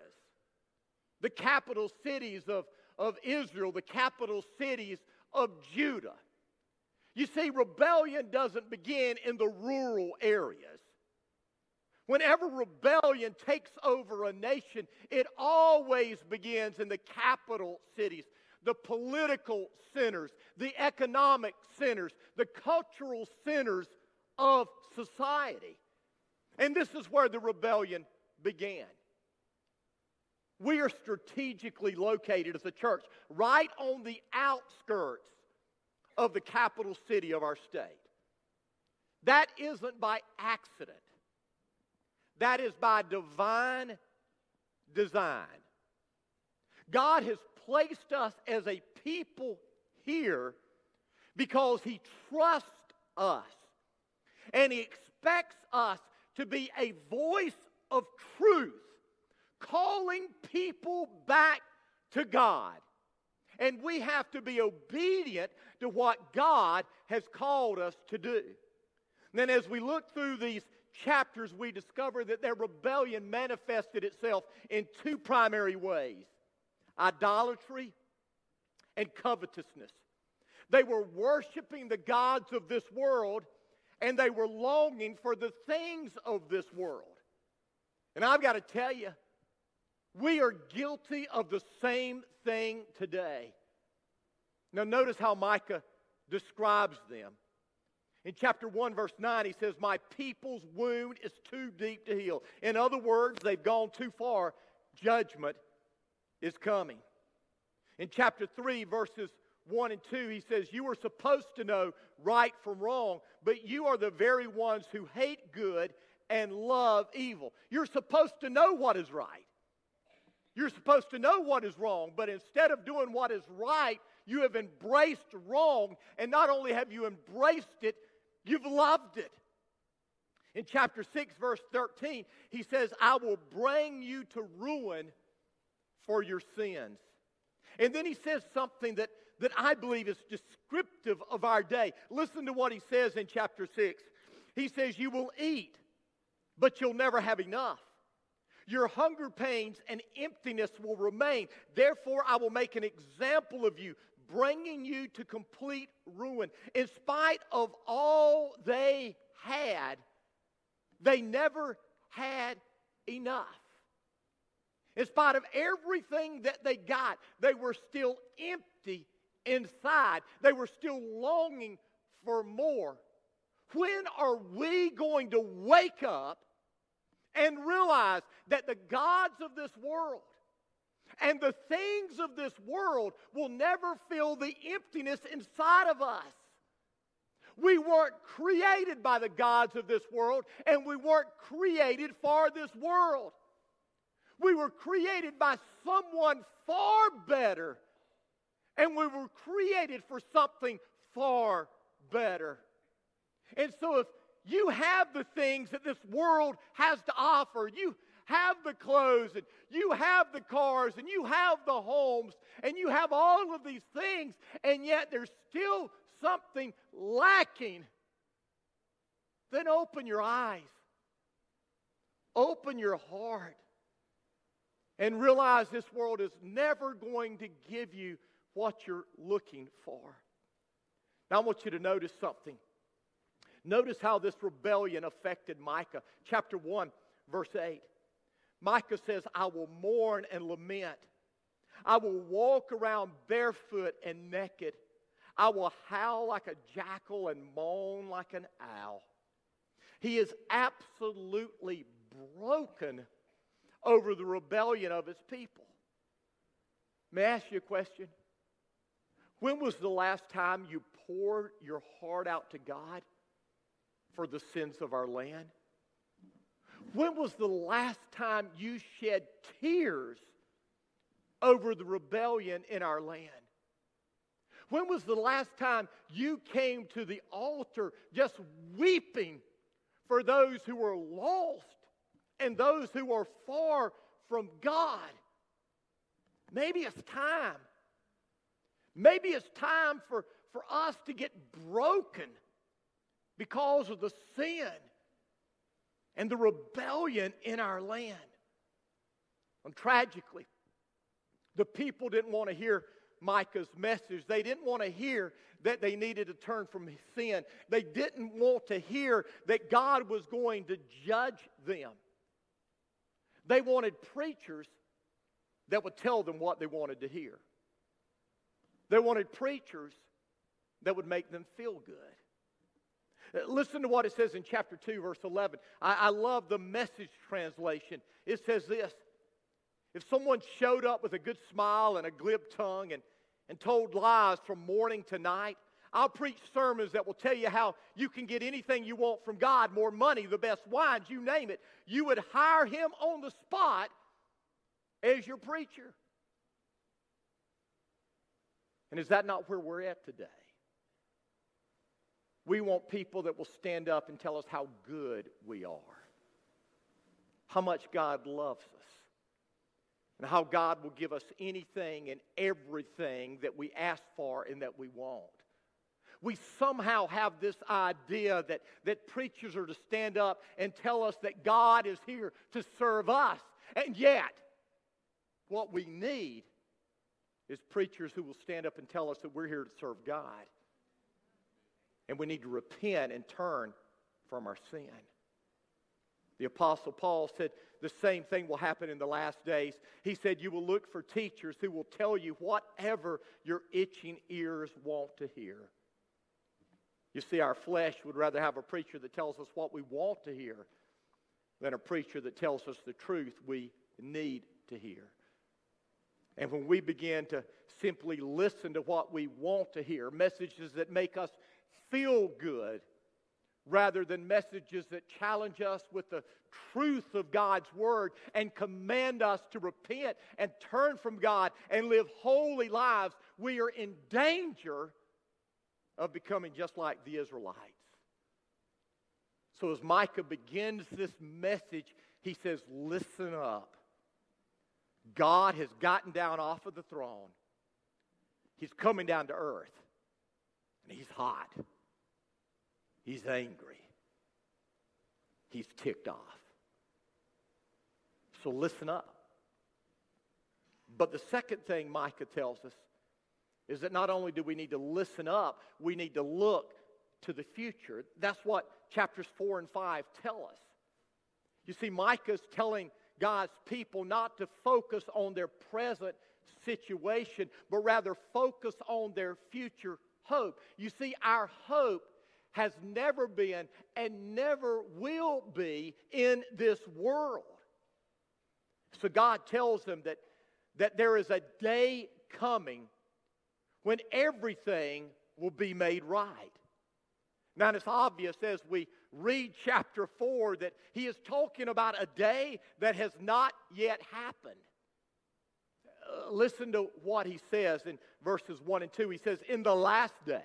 the 1.20 1.30
capital 1.30 1.90
cities 2.02 2.42
of, 2.48 2.64
of 2.98 3.16
Israel, 3.22 3.72
the 3.72 3.82
capital 3.82 4.42
cities 4.58 4.98
of 5.32 5.50
Judah. 5.72 6.14
You 7.14 7.26
see, 7.26 7.50
rebellion 7.50 8.30
doesn't 8.30 8.70
begin 8.70 9.16
in 9.26 9.36
the 9.36 9.48
rural 9.48 10.12
areas. 10.20 10.80
Whenever 12.06 12.46
rebellion 12.46 13.34
takes 13.44 13.70
over 13.82 14.24
a 14.24 14.32
nation, 14.32 14.86
it 15.10 15.26
always 15.36 16.18
begins 16.30 16.78
in 16.78 16.88
the 16.88 16.98
capital 16.98 17.80
cities, 17.96 18.24
the 18.64 18.74
political 18.74 19.66
centers, 19.92 20.30
the 20.56 20.72
economic 20.80 21.54
centers, 21.78 22.12
the 22.36 22.46
cultural 22.46 23.28
centers 23.44 23.88
of 24.38 24.68
society. 24.94 25.76
And 26.58 26.74
this 26.74 26.92
is 26.94 27.10
where 27.10 27.28
the 27.28 27.38
rebellion 27.38 28.04
began. 28.42 28.86
We 30.60 30.80
are 30.80 30.88
strategically 30.88 31.94
located 31.94 32.56
as 32.56 32.66
a 32.66 32.72
church 32.72 33.04
right 33.30 33.70
on 33.78 34.02
the 34.02 34.20
outskirts 34.32 35.22
of 36.16 36.34
the 36.34 36.40
capital 36.40 36.96
city 37.06 37.32
of 37.32 37.44
our 37.44 37.54
state. 37.56 38.00
That 39.22 39.46
isn't 39.56 40.00
by 40.00 40.20
accident, 40.38 40.98
that 42.40 42.60
is 42.60 42.72
by 42.80 43.02
divine 43.02 43.96
design. 44.94 45.46
God 46.90 47.22
has 47.24 47.38
placed 47.66 48.12
us 48.12 48.32
as 48.46 48.66
a 48.66 48.80
people 49.04 49.58
here 50.06 50.54
because 51.36 51.80
He 51.82 52.00
trusts 52.30 52.68
us 53.16 53.44
and 54.54 54.72
He 54.72 54.80
expects 54.80 55.56
us 55.72 55.98
to 56.38 56.46
be 56.46 56.70
a 56.78 56.94
voice 57.10 57.56
of 57.90 58.04
truth, 58.36 58.72
calling 59.60 60.28
people 60.52 61.08
back 61.26 61.60
to 62.12 62.24
God. 62.24 62.74
And 63.58 63.82
we 63.82 64.00
have 64.00 64.30
to 64.30 64.40
be 64.40 64.60
obedient 64.60 65.50
to 65.80 65.88
what 65.88 66.32
God 66.32 66.84
has 67.06 67.24
called 67.32 67.80
us 67.80 67.94
to 68.08 68.18
do. 68.18 68.42
And 69.32 69.34
then, 69.34 69.50
as 69.50 69.68
we 69.68 69.80
look 69.80 70.14
through 70.14 70.36
these 70.36 70.62
chapters, 71.04 71.52
we 71.52 71.72
discover 71.72 72.24
that 72.24 72.40
their 72.40 72.54
rebellion 72.54 73.28
manifested 73.28 74.04
itself 74.04 74.44
in 74.70 74.86
two 75.02 75.18
primary 75.18 75.76
ways 75.76 76.24
idolatry 77.00 77.92
and 78.96 79.12
covetousness. 79.14 79.90
They 80.70 80.82
were 80.82 81.04
worshiping 81.14 81.88
the 81.88 81.96
gods 81.96 82.52
of 82.52 82.68
this 82.68 82.82
world 82.94 83.44
and 84.00 84.18
they 84.18 84.30
were 84.30 84.48
longing 84.48 85.16
for 85.22 85.34
the 85.34 85.52
things 85.66 86.12
of 86.24 86.48
this 86.48 86.64
world. 86.72 87.04
And 88.14 88.24
I've 88.24 88.42
got 88.42 88.54
to 88.54 88.60
tell 88.60 88.92
you, 88.92 89.10
we 90.14 90.40
are 90.40 90.52
guilty 90.74 91.26
of 91.32 91.50
the 91.50 91.60
same 91.80 92.22
thing 92.44 92.82
today. 92.96 93.52
Now, 94.72 94.84
notice 94.84 95.16
how 95.18 95.34
Micah 95.34 95.82
describes 96.30 96.98
them. 97.10 97.32
In 98.24 98.34
chapter 98.38 98.68
1, 98.68 98.94
verse 98.94 99.12
9, 99.18 99.46
he 99.46 99.54
says, 99.58 99.74
My 99.78 99.98
people's 100.16 100.66
wound 100.74 101.18
is 101.22 101.32
too 101.50 101.70
deep 101.70 102.04
to 102.06 102.18
heal. 102.18 102.42
In 102.62 102.76
other 102.76 102.98
words, 102.98 103.38
they've 103.42 103.62
gone 103.62 103.90
too 103.96 104.10
far. 104.18 104.54
Judgment 104.94 105.56
is 106.42 106.56
coming. 106.58 106.98
In 107.98 108.08
chapter 108.10 108.46
3, 108.46 108.84
verses 108.84 109.30
1 109.68 109.92
and 109.92 110.00
2, 110.10 110.28
he 110.28 110.40
says, 110.40 110.72
You 110.72 110.88
are 110.88 110.94
supposed 110.94 111.54
to 111.56 111.64
know 111.64 111.92
right 112.22 112.54
from 112.62 112.78
wrong, 112.78 113.20
but 113.44 113.66
you 113.66 113.86
are 113.86 113.96
the 113.96 114.10
very 114.10 114.46
ones 114.46 114.84
who 114.92 115.08
hate 115.14 115.52
good 115.52 115.92
and 116.30 116.52
love 116.52 117.06
evil. 117.14 117.52
You're 117.70 117.86
supposed 117.86 118.40
to 118.40 118.50
know 118.50 118.72
what 118.74 118.96
is 118.96 119.10
right. 119.10 119.44
You're 120.54 120.70
supposed 120.70 121.10
to 121.10 121.18
know 121.18 121.40
what 121.40 121.64
is 121.64 121.78
wrong, 121.78 122.10
but 122.16 122.28
instead 122.28 122.70
of 122.70 122.84
doing 122.84 123.12
what 123.12 123.30
is 123.30 123.42
right, 123.58 124.00
you 124.26 124.42
have 124.42 124.56
embraced 124.56 125.32
wrong. 125.46 125.96
And 126.18 126.30
not 126.30 126.50
only 126.50 126.72
have 126.72 126.92
you 126.92 127.06
embraced 127.06 127.82
it, 127.82 127.94
you've 128.44 128.66
loved 128.66 129.18
it. 129.18 129.30
In 130.54 130.64
chapter 130.64 131.04
6, 131.04 131.34
verse 131.38 131.60
13, 131.72 132.24
he 132.50 132.64
says, 132.64 132.92
I 133.00 133.16
will 133.16 133.38
bring 133.54 134.02
you 134.02 134.24
to 134.34 134.48
ruin 134.58 135.06
for 136.06 136.22
your 136.22 136.40
sins. 136.56 136.98
And 137.78 137.94
then 137.94 138.04
he 138.04 138.14
says 138.14 138.42
something 138.52 138.96
that, 138.96 139.10
that 139.40 139.52
I 139.56 139.74
believe 139.74 140.08
is 140.08 140.18
descriptive 140.28 141.22
of 141.30 141.44
our 141.44 141.62
day. 141.62 141.92
Listen 142.10 142.46
to 142.46 142.52
what 142.52 142.72
he 142.72 142.80
says 142.90 143.14
in 143.16 143.26
chapter 143.26 143.66
6. 143.66 144.02
He 144.54 144.68
says, 144.68 144.98
You 144.98 145.10
will 145.10 145.30
eat, 145.38 145.76
but 146.58 146.80
you'll 146.80 146.94
never 146.94 147.20
have 147.20 147.40
enough. 147.40 147.78
Your 148.66 148.88
hunger 148.88 149.30
pains 149.30 149.78
and 149.88 150.02
emptiness 150.16 150.70
will 150.82 150.96
remain. 150.96 151.48
Therefore, 151.74 152.22
I 152.26 152.36
will 152.36 152.50
make 152.50 152.76
an 152.76 152.84
example 152.84 153.64
of 153.64 153.78
you, 153.78 153.94
bringing 154.30 154.84
you 154.84 155.08
to 155.08 155.24
complete 155.24 155.88
ruin. 156.04 156.50
In 156.74 156.86
spite 156.88 157.40
of 157.50 157.74
all 157.86 158.54
they 158.66 159.16
had, 159.42 159.96
they 161.00 161.22
never 161.22 161.78
had 162.10 162.58
enough. 163.08 163.46
In 164.96 165.06
spite 165.06 165.36
of 165.36 165.44
everything 165.54 166.42
that 166.42 166.62
they 166.64 166.76
got, 166.76 167.18
they 167.40 167.54
were 167.54 167.72
still 167.72 168.16
empty 168.38 169.06
inside. 169.54 170.20
They 170.42 170.52
were 170.52 170.66
still 170.66 171.00
longing 171.00 171.78
for 172.24 172.42
more. 172.42 172.96
When 173.74 174.04
are 174.18 174.36
we 174.36 174.90
going 174.90 175.30
to 175.30 175.40
wake 175.40 176.02
up 176.02 176.38
and 177.34 177.58
realize 177.66 178.22
that 178.48 178.66
the 178.66 178.74
gods 178.74 179.40
of 179.42 179.54
this 179.54 179.70
world 179.82 180.22
and 181.20 181.40
the 181.40 181.54
things 181.68 182.18
of 182.20 182.36
this 182.36 182.52
world 182.66 183.12
will 183.34 183.48
never 183.48 183.94
fill 184.10 184.36
the 184.36 184.54
emptiness 184.72 185.20
inside 185.32 185.88
of 185.90 186.02
us. 186.02 186.24
We 187.56 187.76
weren't 187.78 188.14
created 188.22 189.02
by 189.02 189.18
the 189.18 189.28
gods 189.28 189.74
of 189.74 189.88
this 189.88 190.02
world, 190.12 190.44
and 190.66 190.86
we 190.86 190.96
weren't 190.96 191.28
created 191.48 192.12
for 192.22 192.50
this 192.54 192.72
world. 192.76 193.32
We 194.40 194.54
were 194.54 194.70
created 194.70 195.38
by 195.38 195.56
someone 195.84 196.44
far 196.66 197.08
better, 197.26 197.78
and 198.78 198.96
we 198.96 199.06
were 199.06 199.28
created 199.44 200.02
for 200.08 200.20
something 200.32 200.78
far 201.14 201.68
better. 202.10 202.58
And 203.56 203.72
so, 203.80 203.98
if 203.98 204.06
you 204.48 204.70
have 204.70 205.12
the 205.12 205.24
things 205.34 205.70
that 205.70 205.84
this 205.84 205.98
world 206.10 206.56
has 206.72 206.98
to 207.02 207.12
offer. 207.16 207.70
You 207.74 207.94
have 208.24 208.56
the 208.64 208.74
clothes 208.74 209.30
and 209.34 209.44
you 209.70 209.92
have 209.92 210.28
the 210.32 210.40
cars 210.40 210.94
and 210.96 211.08
you 211.08 211.24
have 211.24 211.58
the 211.66 211.80
homes 211.80 212.34
and 212.62 212.76
you 212.76 212.88
have 212.88 213.12
all 213.12 213.54
of 213.54 213.62
these 213.64 213.82
things, 213.94 214.34
and 214.64 214.84
yet 214.84 215.10
there's 215.10 215.30
still 215.50 215.90
something 216.20 216.72
lacking. 216.92 217.84
Then 219.52 219.68
open 219.68 220.06
your 220.06 220.20
eyes, 220.20 220.60
open 222.34 222.78
your 222.78 222.98
heart, 223.10 223.56
and 224.98 225.20
realize 225.20 225.68
this 225.68 225.90
world 225.92 226.20
is 226.20 226.32
never 226.42 226.94
going 226.94 227.38
to 227.38 227.48
give 227.70 227.94
you 227.94 228.18
what 228.58 228.88
you're 228.88 229.04
looking 229.16 229.68
for. 229.84 230.16
Now, 231.30 231.36
I 231.36 231.40
want 231.40 231.64
you 231.64 231.70
to 231.70 231.78
notice 231.78 232.12
something. 232.20 232.56
Notice 233.64 233.98
how 234.00 234.18
this 234.18 234.34
rebellion 234.42 235.04
affected 235.04 235.60
Micah. 235.60 236.02
Chapter 236.24 236.58
1, 236.58 236.90
verse 237.30 237.54
8. 237.54 237.80
Micah 238.60 238.98
says, 239.06 239.22
I 239.32 239.46
will 239.46 239.68
mourn 239.80 240.24
and 240.32 240.42
lament. 240.42 240.98
I 241.86 241.98
will 241.98 242.18
walk 242.18 242.72
around 242.72 243.12
barefoot 243.28 243.94
and 244.04 244.28
naked. 244.28 244.74
I 245.36 245.50
will 245.50 245.72
howl 245.88 246.26
like 246.26 246.48
a 246.48 246.56
jackal 246.74 247.28
and 247.28 247.40
moan 247.54 248.08
like 248.08 248.34
an 248.34 248.46
owl. 248.60 249.04
He 250.00 250.18
is 250.18 250.34
absolutely 250.50 251.86
broken 252.36 253.06
over 253.84 254.16
the 254.16 254.24
rebellion 254.24 254.90
of 254.90 255.06
his 255.06 255.22
people. 255.30 255.66
May 257.12 257.24
I 257.24 257.30
ask 257.30 257.44
you 257.50 257.58
a 257.58 257.60
question? 257.60 258.08
When 259.40 259.60
was 259.60 259.76
the 259.76 259.88
last 259.88 260.28
time 260.28 260.66
you 260.70 260.82
poured 261.06 261.50
your 261.62 261.82
heart 262.00 262.26
out 262.26 262.50
to 262.50 262.58
God? 262.58 263.02
for 264.18 264.26
the 264.26 264.40
sins 264.52 264.74
of 264.80 264.92
our 264.92 265.06
land? 265.06 265.46
When 266.92 267.14
was 267.14 267.34
the 267.34 267.46
last 267.46 268.00
time 268.10 268.48
you 268.58 268.80
shed 268.98 269.22
tears 269.60 270.18
over 271.40 271.76
the 271.76 271.84
rebellion 271.84 272.62
in 272.68 272.82
our 272.82 273.00
land? 273.00 273.30
When 274.70 274.88
was 274.88 275.04
the 275.04 275.14
last 275.14 275.56
time 275.56 275.86
you 276.10 276.40
came 276.52 276.86
to 276.94 277.04
the 277.04 277.22
altar 277.30 277.92
just 278.12 278.40
weeping 278.76 279.38
for 280.08 280.24
those 280.24 280.58
who 280.66 280.84
are 280.84 280.96
lost 280.96 281.86
and 282.40 282.56
those 282.56 282.88
who 282.92 283.12
are 283.12 283.28
far 283.46 283.92
from 284.28 284.48
God? 284.60 284.98
Maybe 286.52 286.80
it's 286.80 287.02
time. 287.02 287.54
Maybe 288.98 289.28
it's 289.28 289.48
time 289.54 290.02
for, 290.08 290.24
for 290.52 290.64
us 290.68 290.96
to 291.06 291.12
get 291.12 291.30
broken 291.70 292.28
because 293.38 293.90
of 293.90 294.00
the 294.00 294.10
sin 294.34 294.72
and 296.16 296.28
the 296.28 296.36
rebellion 296.36 297.32
in 297.44 297.60
our 297.60 297.80
land. 297.80 298.18
And 299.64 299.76
tragically, 299.76 300.48
the 301.54 301.64
people 301.64 302.08
didn't 302.08 302.32
want 302.32 302.50
to 302.50 302.56
hear 302.56 302.82
Micah's 303.20 303.68
message. 303.76 304.24
They 304.26 304.42
didn't 304.42 304.66
want 304.66 304.82
to 304.82 304.88
hear 304.88 305.32
that 305.62 305.80
they 305.80 305.94
needed 305.94 306.26
to 306.26 306.34
turn 306.34 306.66
from 306.66 306.88
sin. 307.14 307.44
They 307.68 307.82
didn't 307.82 308.32
want 308.34 308.66
to 308.66 308.80
hear 308.80 309.26
that 309.46 309.70
God 309.70 310.08
was 310.08 310.22
going 310.28 310.64
to 310.64 310.78
judge 311.06 311.48
them. 311.64 311.92
They 313.46 313.60
wanted 313.60 313.94
preachers 314.12 314.66
that 315.68 315.84
would 315.84 315.96
tell 315.96 316.24
them 316.24 316.40
what 316.40 316.58
they 316.58 316.66
wanted 316.66 317.00
to 317.02 317.08
hear. 317.08 317.38
They 318.90 318.98
wanted 318.98 319.32
preachers 319.32 319.92
that 320.82 320.96
would 320.96 321.06
make 321.06 321.30
them 321.30 321.44
feel 321.56 321.82
good. 321.84 321.94
Uh, 323.34 323.52
listen 323.52 323.82
to 323.82 323.88
what 323.88 324.06
it 324.06 324.12
says 324.16 324.34
in 324.34 324.42
chapter 324.42 324.76
2, 324.76 325.00
verse 325.02 325.18
11. 325.24 325.58
I, 325.82 325.94
I 325.94 326.08
love 326.08 326.48
the 326.48 326.58
message 326.58 327.10
translation. 327.28 328.00
It 328.26 328.44
says 328.46 328.66
this 328.66 328.92
If 329.94 330.08
someone 330.08 330.40
showed 330.58 330.84
up 330.84 331.02
with 331.02 331.12
a 331.12 331.18
good 331.18 331.38
smile 331.50 331.96
and 331.96 332.06
a 332.06 332.10
glib 332.10 332.40
tongue 332.56 332.92
and, 332.92 333.02
and 333.48 333.60
told 333.60 333.94
lies 333.94 334.38
from 334.46 334.64
morning 334.64 335.04
to 335.10 335.18
night, 335.18 335.58
I'll 335.92 336.08
preach 336.08 336.38
sermons 336.52 336.92
that 336.92 337.06
will 337.06 337.14
tell 337.14 337.34
you 337.34 337.48
how 337.48 337.74
you 337.94 338.08
can 338.08 338.26
get 338.26 338.42
anything 338.42 338.84
you 338.84 338.96
want 338.96 339.24
from 339.24 339.36
God 339.36 339.72
more 339.72 339.90
money, 339.90 340.26
the 340.26 340.38
best 340.38 340.66
wines, 340.68 341.04
you 341.08 341.22
name 341.22 341.50
it. 341.50 341.60
You 341.86 342.04
would 342.06 342.22
hire 342.32 342.66
him 342.66 342.90
on 343.00 343.22
the 343.22 343.30
spot 343.30 343.88
as 345.02 345.26
your 345.26 345.38
preacher. 345.38 345.94
And 348.90 348.98
is 348.98 349.08
that 349.08 349.26
not 349.26 349.48
where 349.48 349.58
we're 349.58 349.82
at 349.82 350.04
today? 350.04 350.24
We 352.46 352.60
want 352.62 352.88
people 352.88 353.22
that 353.22 353.36
will 353.36 353.44
stand 353.44 353.88
up 353.88 354.08
and 354.08 354.18
tell 354.18 354.36
us 354.36 354.46
how 354.48 354.68
good 354.86 355.28
we 355.46 355.64
are, 355.66 355.78
how 357.46 357.60
much 357.60 357.90
God 357.92 358.26
loves 358.26 358.64
us, 358.64 358.86
and 360.18 360.28
how 360.28 360.44
God 360.44 360.82
will 360.82 360.94
give 360.96 361.12
us 361.12 361.24
anything 361.38 362.08
and 362.08 362.20
everything 362.38 363.38
that 363.42 363.56
we 363.56 363.70
ask 363.78 364.02
for 364.16 364.44
and 364.44 364.62
that 364.62 364.78
we 364.78 364.88
want. 364.88 365.24
We 366.20 366.36
somehow 366.58 367.06
have 367.08 367.34
this 367.40 367.56
idea 367.70 368.44
that, 368.48 368.62
that 368.84 369.06
preachers 369.06 369.54
are 369.54 369.66
to 369.66 369.74
stand 369.74 370.18
up 370.18 370.42
and 370.56 370.72
tell 370.82 371.04
us 371.04 371.14
that 371.22 371.44
God 371.44 371.86
is 371.86 371.98
here 372.06 372.32
to 372.52 372.64
serve 372.78 373.08
us. 373.08 373.38
And 373.76 373.96
yet, 373.96 374.32
what 375.48 375.72
we 375.72 375.84
need 375.84 376.42
is 377.48 377.58
preachers 377.70 378.12
who 378.14 378.22
will 378.22 378.34
stand 378.34 378.66
up 378.66 378.78
and 378.78 378.88
tell 378.88 379.10
us 379.10 379.18
that 379.22 379.34
we're 379.34 379.46
here 379.46 379.64
to 379.64 379.70
serve 379.80 379.96
God. 380.06 380.46
And 382.08 382.18
we 382.18 382.26
need 382.26 382.42
to 382.42 382.48
repent 382.48 383.12
and 383.12 383.26
turn 383.26 383.72
from 384.28 384.46
our 384.46 384.56
sin. 384.70 384.88
The 386.38 386.44
Apostle 386.44 386.92
Paul 386.92 387.30
said 387.36 387.50
the 387.80 387.90
same 388.00 388.22
thing 388.22 388.48
will 388.48 388.56
happen 388.56 388.90
in 388.90 388.98
the 388.98 389.06
last 389.06 389.44
days. 389.44 389.74
He 390.02 390.14
said, 390.14 390.40
You 390.40 390.50
will 390.50 390.64
look 390.64 390.90
for 390.90 391.02
teachers 391.02 391.56
who 391.60 391.70
will 391.70 391.86
tell 391.96 392.16
you 392.16 392.36
whatever 392.38 393.20
your 393.44 393.62
itching 393.72 394.18
ears 394.28 394.70
want 394.84 395.16
to 395.18 395.28
hear. 395.34 395.68
You 397.14 397.20
see, 397.20 397.40
our 397.40 397.54
flesh 397.54 397.94
would 398.04 398.16
rather 398.16 398.40
have 398.40 398.56
a 398.56 398.62
preacher 398.62 398.98
that 398.98 399.12
tells 399.12 399.38
us 399.40 399.48
what 399.54 399.72
we 399.72 399.82
want 399.90 400.22
to 400.24 400.34
hear 400.34 400.66
than 401.60 401.74
a 401.74 401.78
preacher 401.78 402.20
that 402.20 402.36
tells 402.36 402.68
us 402.68 402.76
the 402.86 402.92
truth 402.92 403.34
we 403.46 403.72
need 404.00 404.42
to 404.68 404.78
hear. 404.78 405.04
And 406.38 406.50
when 406.52 406.66
we 406.66 406.80
begin 406.80 407.26
to 407.26 407.44
simply 407.80 408.16
listen 408.16 408.72
to 408.74 408.80
what 408.80 409.12
we 409.12 409.26
want 409.26 409.72
to 409.74 409.82
hear, 409.82 410.10
messages 410.10 410.72
that 410.72 410.90
make 410.90 411.16
us 411.16 411.30
feel 411.90 412.30
good, 412.40 412.80
rather 413.66 414.04
than 414.04 414.26
messages 414.26 414.86
that 414.90 415.02
challenge 415.18 415.60
us 415.60 415.82
with 415.92 416.08
the 416.10 416.22
truth 416.72 417.14
of 417.14 417.30
God's 417.30 417.72
Word 417.74 418.12
and 418.34 418.54
command 418.54 419.22
us 419.22 419.40
to 419.50 419.58
repent 419.58 420.16
and 420.38 420.50
turn 420.70 420.96
from 420.96 421.16
God 421.18 421.52
and 421.70 421.88
live 421.88 422.06
holy 422.22 422.68
lives, 422.68 423.14
we 423.36 423.60
are 423.60 423.68
in 423.68 423.94
danger 424.08 424.90
of 425.98 426.12
becoming 426.12 426.52
just 426.56 426.78
like 426.78 427.04
the 427.04 427.16
Israelites. 427.16 427.58
So 429.60 429.72
as 429.72 429.82
Micah 429.82 430.22
begins 430.22 430.86
this 430.92 431.10
message, 431.20 431.94
he 432.20 432.34
says, 432.34 432.60
Listen 432.70 433.34
up. 433.34 433.74
God 435.14 435.54
has 435.56 435.68
gotten 435.80 436.12
down 436.12 436.40
off 436.40 436.66
of 436.66 436.74
the 436.74 436.82
throne. 436.82 437.28
He's 438.56 438.72
coming 438.72 439.06
down 439.06 439.28
to 439.28 439.34
earth. 439.34 439.70
And 440.88 440.96
he's 440.96 441.08
hot. 441.14 441.48
He's 443.04 443.26
angry. 443.26 443.80
He's 445.50 445.68
ticked 445.76 446.08
off. 446.08 446.16
So 448.42 448.50
listen 448.50 448.88
up. 448.88 449.14
But 450.96 451.12
the 451.12 451.18
second 451.30 451.64
thing 451.66 451.90
Micah 451.90 452.24
tells 452.24 452.64
us 452.64 452.72
is 453.68 453.80
that 453.80 453.92
not 453.92 454.10
only 454.10 454.32
do 454.32 454.42
we 454.42 454.54
need 454.54 454.70
to 454.70 454.78
listen 454.78 455.28
up, 455.28 455.60
we 455.78 455.94
need 455.94 456.14
to 456.14 456.22
look 456.22 456.72
to 457.22 457.32
the 457.32 457.42
future. 457.42 458.04
That's 458.20 458.38
what 458.44 458.68
chapters 458.90 459.26
4 459.36 459.58
and 459.58 459.68
5 459.68 460.04
tell 460.22 460.48
us. 460.50 460.58
You 461.66 461.74
see, 461.74 461.90
Micah's 461.90 462.40
telling 462.54 462.90
God's 463.18 463.52
people 463.66 464.04
not 464.04 464.36
to 464.38 464.48
focus 464.64 465.04
on 465.14 465.34
their 465.34 465.48
present 465.48 466.14
situation, 466.64 467.48
but 467.70 467.78
rather 467.78 468.14
focus 468.32 468.74
on 468.86 469.12
their 469.14 469.36
future 469.50 469.98
hope. 470.22 470.60
You 470.76 470.90
see, 470.90 471.14
our 471.22 471.50
hope 471.66 472.02
has 472.52 472.72
never 472.82 473.26
been 473.26 473.68
and 473.96 474.34
never 474.34 474.82
will 474.96 475.42
be 475.54 475.94
in 476.10 476.42
this 476.56 476.78
world. 476.96 477.44
So 479.00 479.08
God 479.08 479.46
tells 479.46 479.84
them 479.84 480.02
that, 480.04 480.18
that 480.76 480.96
there 480.96 481.16
is 481.16 481.30
a 481.30 481.40
day 481.60 482.08
coming 482.30 482.84
when 483.82 483.98
everything 484.12 485.04
will 485.36 485.50
be 485.50 485.72
made 485.72 486.04
right. 486.04 486.52
Now, 487.56 487.70
it's 487.70 487.86
obvious 487.86 488.36
as 488.42 488.60
we 488.68 488.86
read 489.12 489.52
chapter 489.64 490.06
4 490.18 490.56
that 490.56 490.72
he 490.92 491.06
is 491.06 491.16
talking 491.24 491.68
about 491.68 492.00
a 492.00 492.06
day 492.16 492.60
that 492.80 492.96
has 492.96 493.12
not 493.20 493.52
yet 493.74 494.00
happened. 494.12 494.54
Uh, 496.08 496.30
listen 496.30 496.72
to 496.72 496.88
what 497.02 497.26
he 497.26 497.38
says 497.50 497.82
in 497.86 497.98
verses 498.22 498.60
1 498.64 498.82
and 498.82 498.92
2. 498.92 499.10
He 499.10 499.18
says, 499.18 499.38
In 499.48 499.62
the 499.62 499.74
last 499.74 500.14
days, 500.26 500.42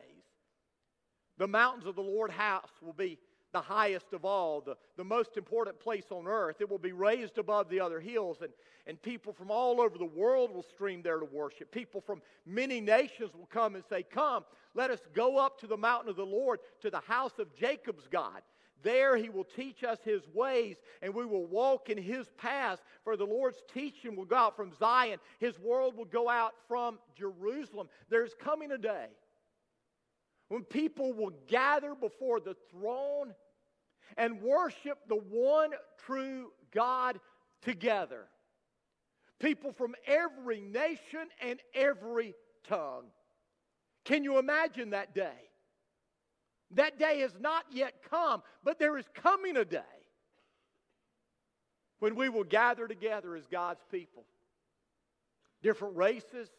the 1.38 1.48
mountains 1.48 1.86
of 1.86 1.96
the 1.96 2.02
Lord 2.02 2.32
house 2.32 2.72
will 2.82 2.94
be 2.94 3.18
the 3.54 3.62
highest 3.62 4.14
of 4.14 4.26
all, 4.26 4.62
the, 4.62 4.76
the 4.98 5.04
most 5.04 5.38
important 5.38 5.80
place 5.80 6.06
on 6.10 6.28
earth. 6.28 6.58
It 6.60 6.70
will 6.70 6.80
be 6.80 6.92
raised 6.92 7.38
above 7.38 7.70
the 7.70 7.80
other 7.80 8.00
hills, 8.00 8.40
and, 8.42 8.52
and 8.88 9.00
people 9.02 9.32
from 9.32 9.52
all 9.52 9.80
over 9.80 9.98
the 9.98 10.06
world 10.06 10.52
will 10.52 10.64
stream 10.64 11.02
there 11.04 11.20
to 11.20 11.26
worship. 11.26 11.72
People 11.72 12.02
from 12.02 12.22
many 12.46 12.82
nations 12.82 13.32
will 13.34 13.46
come 13.46 13.76
and 13.76 13.84
say, 13.88 14.04
Come, 14.04 14.44
let 14.74 14.90
us 14.90 15.00
go 15.14 15.38
up 15.38 15.60
to 15.60 15.68
the 15.68 15.78
mountain 15.78 16.10
of 16.10 16.16
the 16.16 16.26
Lord, 16.26 16.60
to 16.82 16.90
the 16.90 17.02
house 17.02 17.38
of 17.38 17.56
Jacob's 17.56 18.08
God. 18.12 18.42
There 18.84 19.16
he 19.16 19.30
will 19.30 19.46
teach 19.46 19.84
us 19.84 19.98
his 20.04 20.22
ways, 20.34 20.76
and 21.02 21.16
we 21.16 21.26
will 21.26 21.46
walk 21.46 21.90
in 21.90 21.98
his 21.98 22.28
paths. 22.38 22.82
For 23.04 23.18
the 23.18 23.26
Lord's 23.26 23.64
teaching 23.74 24.16
will 24.16 24.26
go 24.26 24.36
out 24.36 24.56
from 24.56 24.74
Zion, 24.78 25.20
his 25.40 25.58
word 25.60 25.96
will 25.96 26.06
go 26.06 26.30
out 26.30 26.54
from 26.68 27.00
Jerusalem. 27.18 27.88
There's 28.10 28.34
coming 28.40 28.72
a 28.72 28.78
day 28.78 29.08
when 30.50 30.64
people 30.64 31.14
will 31.14 31.34
gather 31.48 31.96
before 31.96 32.40
the 32.40 32.56
throne 32.72 33.34
and 34.18 34.42
worship 34.42 35.00
the 35.08 35.16
one 35.16 35.72
true 36.06 36.52
God 36.72 37.20
together. 37.62 38.28
People 39.40 39.72
from 39.72 39.96
every 40.06 40.62
nation 40.62 41.28
and 41.42 41.60
every 41.74 42.36
tongue. 42.68 43.06
Can 44.06 44.24
you 44.24 44.38
imagine 44.38 44.92
that 44.92 45.16
day? 45.16 45.50
That 46.76 46.98
day 46.98 47.20
has 47.20 47.34
not 47.40 47.66
yet 47.72 47.94
come, 48.10 48.42
but 48.64 48.80
there 48.80 48.98
is 48.98 49.06
coming 49.14 49.58
a 49.58 49.66
day 49.66 49.82
when 52.00 52.16
we 52.16 52.30
will 52.30 52.44
gather 52.44 52.88
together 52.88 53.36
as 53.36 53.46
God's 53.48 53.84
people. 53.92 54.26
Different 55.62 55.96
races, 55.96 56.50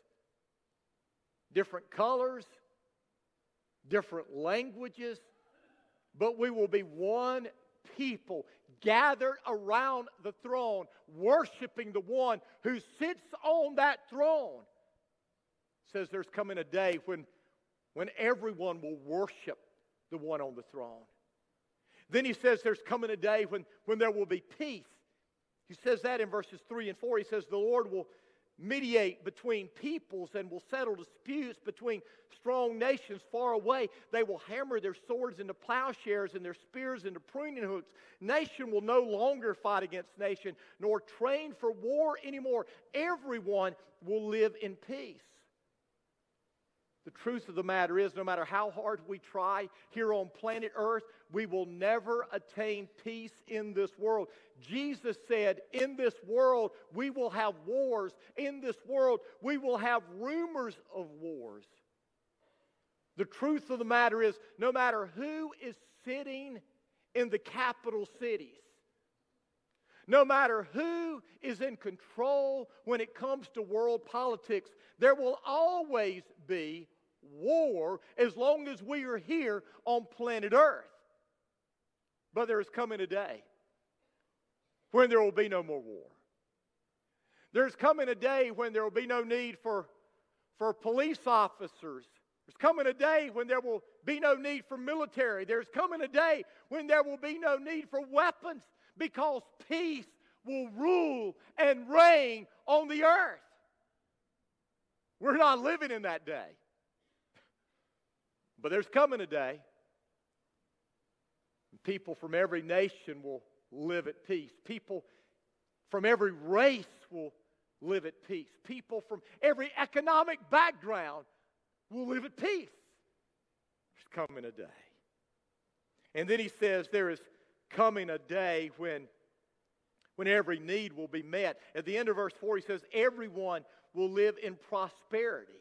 different 1.53 1.91
colors, 1.91 2.47
different 3.89 4.35
languages, 4.35 5.19
but 6.19 6.39
we 6.39 6.51
will 6.51 6.69
be 6.69 6.81
one 6.81 7.49
people 7.97 8.47
gathered 8.81 9.39
around 9.47 10.09
the 10.23 10.33
throne, 10.43 10.87
worshiping 11.15 11.93
the 11.93 12.01
one 12.01 12.41
who 12.63 12.79
sits 12.99 13.23
on 13.43 13.75
that 13.75 13.99
throne. 14.09 14.61
says 15.93 16.09
there's 16.11 16.31
coming 16.33 16.59
a 16.59 16.65
day 16.65 16.99
when, 17.05 17.27
when 17.95 18.09
everyone 18.17 18.81
will 18.81 18.97
worship 19.05 19.59
the 20.15 20.25
one 20.25 20.41
on 20.41 20.55
the 20.55 20.63
throne. 20.63 21.03
Then 22.11 22.25
he 22.25 22.33
says 22.33 22.63
there's 22.63 22.83
coming 22.87 23.11
a 23.11 23.17
day 23.17 23.47
when, 23.49 23.65
when 23.87 23.99
there 23.99 24.11
will 24.11 24.27
be 24.27 24.43
peace. 24.59 24.85
He 25.69 25.75
says 25.83 26.03
that 26.03 26.21
in 26.21 26.29
verses 26.29 26.61
3 26.69 26.89
and 26.91 26.99
4. 26.99 27.19
He 27.19 27.25
says 27.25 27.47
the 27.47 27.57
Lord 27.57 27.91
will 27.91 28.07
mediate 28.59 29.25
between 29.25 29.67
peoples 29.69 30.31
and 30.35 30.49
will 30.51 30.63
settle 30.71 30.95
disputes 30.95 31.59
between 31.65 32.01
strong 32.33 32.79
nations 32.79 33.23
far 33.33 33.53
away. 33.53 33.89
They 34.13 34.23
will 34.23 34.43
hammer 34.49 34.79
their 34.79 34.95
swords 35.07 35.41
into 35.41 35.55
plowshares 35.55 36.35
and 36.35 36.45
their 36.45 36.55
spears 36.55 37.05
into 37.05 37.19
pruning 37.19 37.65
hooks. 37.65 37.91
Nation 38.21 38.71
will 38.71 38.83
no 38.83 39.01
longer 39.01 39.55
fight 39.55 39.83
against 39.83 40.17
nation, 40.19 40.55
nor 40.79 41.01
train 41.01 41.53
for 41.59 41.73
war 41.73 42.17
anymore. 42.25 42.67
Everyone 42.95 43.75
will 44.05 44.29
live 44.29 44.55
in 44.63 44.77
peace. 44.77 45.23
The 47.05 47.11
truth 47.11 47.51
of 47.51 47.55
the 47.55 47.63
matter 47.63 47.99
is, 47.99 48.17
no 48.17 48.25
matter 48.25 48.47
how 48.47 48.71
hard 48.71 49.01
we 49.07 49.19
try 49.19 49.69
here 49.91 50.15
on 50.15 50.31
planet 50.41 50.73
Earth, 50.75 51.03
we 51.31 51.45
will 51.45 51.67
never 51.67 52.27
attain 52.33 52.89
peace 53.03 53.43
in 53.47 53.75
this 53.75 53.91
world. 53.99 54.29
Jesus 54.61 55.19
said, 55.29 55.61
In 55.73 55.97
this 55.97 56.15
world, 56.27 56.71
we 56.95 57.11
will 57.11 57.29
have 57.29 57.55
wars. 57.67 58.13
In 58.37 58.63
this 58.63 58.77
world, 58.87 59.21
we 59.43 59.59
will 59.59 59.77
have 59.77 60.03
rumors 60.19 60.77
of 60.95 61.07
wars. 61.21 61.67
The 63.19 63.27
truth 63.27 63.69
of 63.69 63.79
the 63.79 63.85
matter 63.85 64.23
is, 64.23 64.39
no 64.59 64.73
matter 64.73 65.11
who 65.15 65.53
is 65.63 65.77
sitting 66.07 66.59
in 67.15 67.29
the 67.29 67.39
capital 67.39 68.09
cities, 68.19 68.57
no 70.07 70.25
matter 70.25 70.69
who 70.73 71.23
is 71.43 71.61
in 71.61 71.77
control 71.77 72.71
when 72.85 73.01
it 73.01 73.15
comes 73.15 73.49
to 73.55 73.63
world 73.63 74.05
politics, 74.05 74.71
there 74.99 75.15
will 75.15 75.39
always 75.45 76.23
be 76.47 76.89
war 77.33 78.01
as 78.19 78.37
long 78.37 78.69
as 78.69 78.83
we 78.83 79.05
are 79.05 79.17
here 79.17 79.63
on 79.85 80.07
planet 80.17 80.53
Earth. 80.53 80.85
But 82.35 82.49
there 82.49 82.61
is 82.61 82.69
coming 82.69 83.01
a 83.01 83.07
day 83.07 83.43
when 84.91 85.09
there 85.09 85.23
will 85.23 85.33
be 85.33 85.49
no 85.49 85.63
more 85.63 85.81
war. 85.81 86.07
There's 87.53 87.77
coming 87.77 88.09
a 88.09 88.15
day 88.15 88.51
when 88.51 88.73
there 88.73 88.83
will 88.83 88.91
be 88.91 89.07
no 89.07 89.23
need 89.23 89.59
for, 89.63 89.89
for 90.59 90.75
police 90.75 91.27
officers. 91.27 92.05
There's 92.47 92.57
coming 92.59 92.87
a 92.87 92.93
day 92.93 93.31
when 93.33 93.47
there 93.47 93.61
will 93.61 93.83
be 94.05 94.19
no 94.19 94.35
need 94.35 94.65
for 94.69 94.77
military. 94.77 95.45
There's 95.45 95.69
coming 95.73 96.03
a 96.03 96.09
day 96.09 96.45
when 96.69 96.89
there 96.89 97.03
will 97.03 97.17
be 97.17 97.39
no 97.39 97.57
need 97.57 97.89
for 97.89 98.01
weapons 98.05 98.65
because 98.99 99.43
peace 99.69 100.07
will 100.45 100.69
rule 100.77 101.35
and 101.57 101.89
reign 101.89 102.47
on 102.67 102.89
the 102.89 103.05
earth. 103.05 103.41
We're 105.21 105.37
not 105.37 105.61
living 105.61 105.91
in 105.91 106.03
that 106.03 106.27
day. 106.27 106.49
But 108.61 108.71
there's 108.71 108.89
coming 108.89 109.21
a 109.21 109.27
day 109.27 109.61
people 111.85 112.15
from 112.15 112.35
every 112.35 112.63
nation 112.63 113.23
will 113.23 113.43
live 113.71 114.09
at 114.09 114.27
peace. 114.27 114.53
People 114.65 115.05
from 115.91 116.05
every 116.05 116.33
race 116.33 116.85
will 117.11 117.33
live 117.81 118.07
at 118.07 118.15
peace. 118.27 118.49
People 118.65 119.03
from 119.09 119.23
every 119.43 119.71
economic 119.79 120.39
background 120.51 121.25
will 121.91 122.09
live 122.09 122.25
at 122.25 122.37
peace. 122.37 122.71
There's 123.93 124.27
coming 124.29 124.45
a 124.45 124.51
day. 124.51 124.65
And 126.15 126.29
then 126.29 126.41
he 126.41 126.49
says 126.49 126.89
there 126.91 127.11
is 127.11 127.21
coming 127.71 128.11
a 128.11 128.19
day 128.19 128.71
when, 128.77 129.03
when 130.17 130.29
every 130.29 130.59
need 130.59 130.93
will 130.93 131.09
be 131.09 131.23
met. 131.23 131.59
At 131.75 131.85
the 131.85 131.97
end 131.97 132.09
of 132.09 132.17
verse 132.17 132.33
4, 132.41 132.57
he 132.57 132.63
says, 132.63 132.83
Everyone 132.93 133.65
will 133.95 134.11
live 134.11 134.37
in 134.43 134.57
prosperity. 134.69 135.53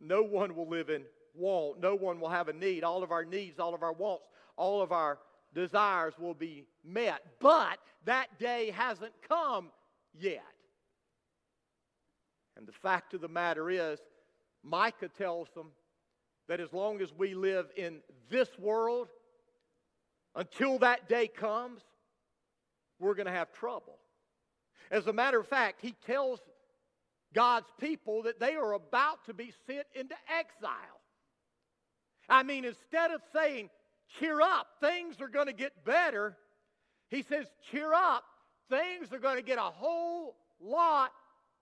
No 0.00 0.22
one 0.22 0.56
will 0.56 0.68
live 0.68 0.90
in 0.90 1.04
want. 1.34 1.80
No 1.80 1.94
one 1.94 2.20
will 2.20 2.28
have 2.28 2.48
a 2.48 2.52
need. 2.52 2.84
All 2.84 3.02
of 3.02 3.10
our 3.10 3.24
needs, 3.24 3.58
all 3.58 3.74
of 3.74 3.82
our 3.82 3.92
wants, 3.92 4.26
all 4.56 4.82
of 4.82 4.92
our 4.92 5.18
desires 5.54 6.14
will 6.18 6.34
be 6.34 6.64
met. 6.84 7.20
But 7.40 7.78
that 8.04 8.26
day 8.38 8.70
hasn't 8.70 9.12
come 9.28 9.70
yet. 10.18 10.42
And 12.56 12.66
the 12.66 12.72
fact 12.72 13.14
of 13.14 13.20
the 13.20 13.28
matter 13.28 13.70
is, 13.70 14.00
Micah 14.62 15.08
tells 15.08 15.48
them 15.54 15.68
that 16.48 16.60
as 16.60 16.72
long 16.72 17.00
as 17.00 17.12
we 17.16 17.34
live 17.34 17.66
in 17.76 18.00
this 18.28 18.48
world, 18.58 19.08
until 20.34 20.78
that 20.78 21.08
day 21.08 21.28
comes, 21.28 21.80
we're 22.98 23.14
going 23.14 23.26
to 23.26 23.32
have 23.32 23.52
trouble. 23.52 23.98
As 24.90 25.06
a 25.06 25.12
matter 25.12 25.40
of 25.40 25.46
fact, 25.46 25.80
he 25.80 25.94
tells 26.06 26.40
God's 27.34 27.66
people 27.78 28.22
that 28.24 28.40
they 28.40 28.56
are 28.56 28.72
about 28.72 29.24
to 29.26 29.34
be 29.34 29.52
sent 29.66 29.86
into 29.94 30.14
exile. 30.28 31.00
I 32.28 32.42
mean, 32.42 32.64
instead 32.64 33.10
of 33.10 33.20
saying, 33.32 33.70
cheer 34.18 34.40
up, 34.40 34.66
things 34.80 35.20
are 35.20 35.28
going 35.28 35.46
to 35.46 35.52
get 35.52 35.84
better, 35.84 36.36
he 37.08 37.22
says, 37.22 37.46
cheer 37.70 37.92
up, 37.92 38.24
things 38.68 39.12
are 39.12 39.18
going 39.18 39.36
to 39.36 39.42
get 39.42 39.58
a 39.58 39.62
whole 39.62 40.36
lot 40.60 41.12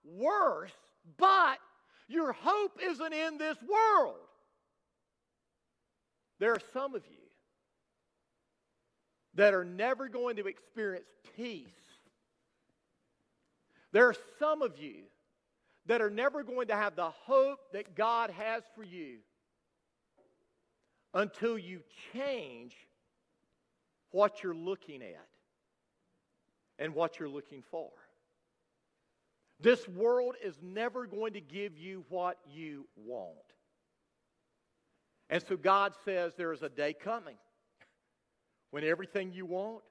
worse, 0.05 0.73
but 1.19 1.59
your 2.09 2.33
hope 2.33 2.79
isn't 2.83 3.13
in 3.13 3.39
this 3.39 3.57
world. 3.63 4.17
There 6.39 6.53
are 6.53 6.61
some 6.73 6.95
of 6.95 7.03
you 7.11 7.18
that 9.39 9.55
are 9.55 9.65
never 9.65 10.09
going 10.09 10.35
to 10.35 10.49
experience 10.49 11.07
peace. 11.37 11.71
There 13.93 14.09
are 14.09 14.17
some 14.41 14.63
of 14.63 14.79
you 14.79 15.05
that 15.87 16.03
are 16.03 16.11
never 16.11 16.43
going 16.43 16.67
to 16.67 16.75
have 16.75 16.97
the 16.97 17.11
hope 17.11 17.61
that 17.73 17.95
God 17.95 18.31
has 18.31 18.65
for 18.75 18.83
you 18.83 19.19
until 21.15 21.57
you 21.57 21.83
change 22.13 22.75
what 24.11 24.43
you're 24.43 24.57
looking 24.57 25.03
at 25.03 25.29
and 26.81 26.93
what 26.93 27.21
you're 27.21 27.29
looking 27.29 27.63
for. 27.71 27.91
This 29.61 29.87
world 29.87 30.35
is 30.43 30.57
never 30.61 31.07
going 31.07 31.35
to 31.35 31.41
give 31.41 31.79
you 31.79 32.05
what 32.09 32.39
you 32.51 32.89
want. 32.97 33.37
And 35.31 35.41
so 35.49 35.57
God 35.57 35.93
says 36.05 36.33
there 36.37 36.53
is 36.53 36.63
a 36.63 36.69
day 36.69 36.93
coming 36.93 37.37
when 38.71 38.85
everything 38.85 39.33
you 39.33 39.47
want, 39.47 39.83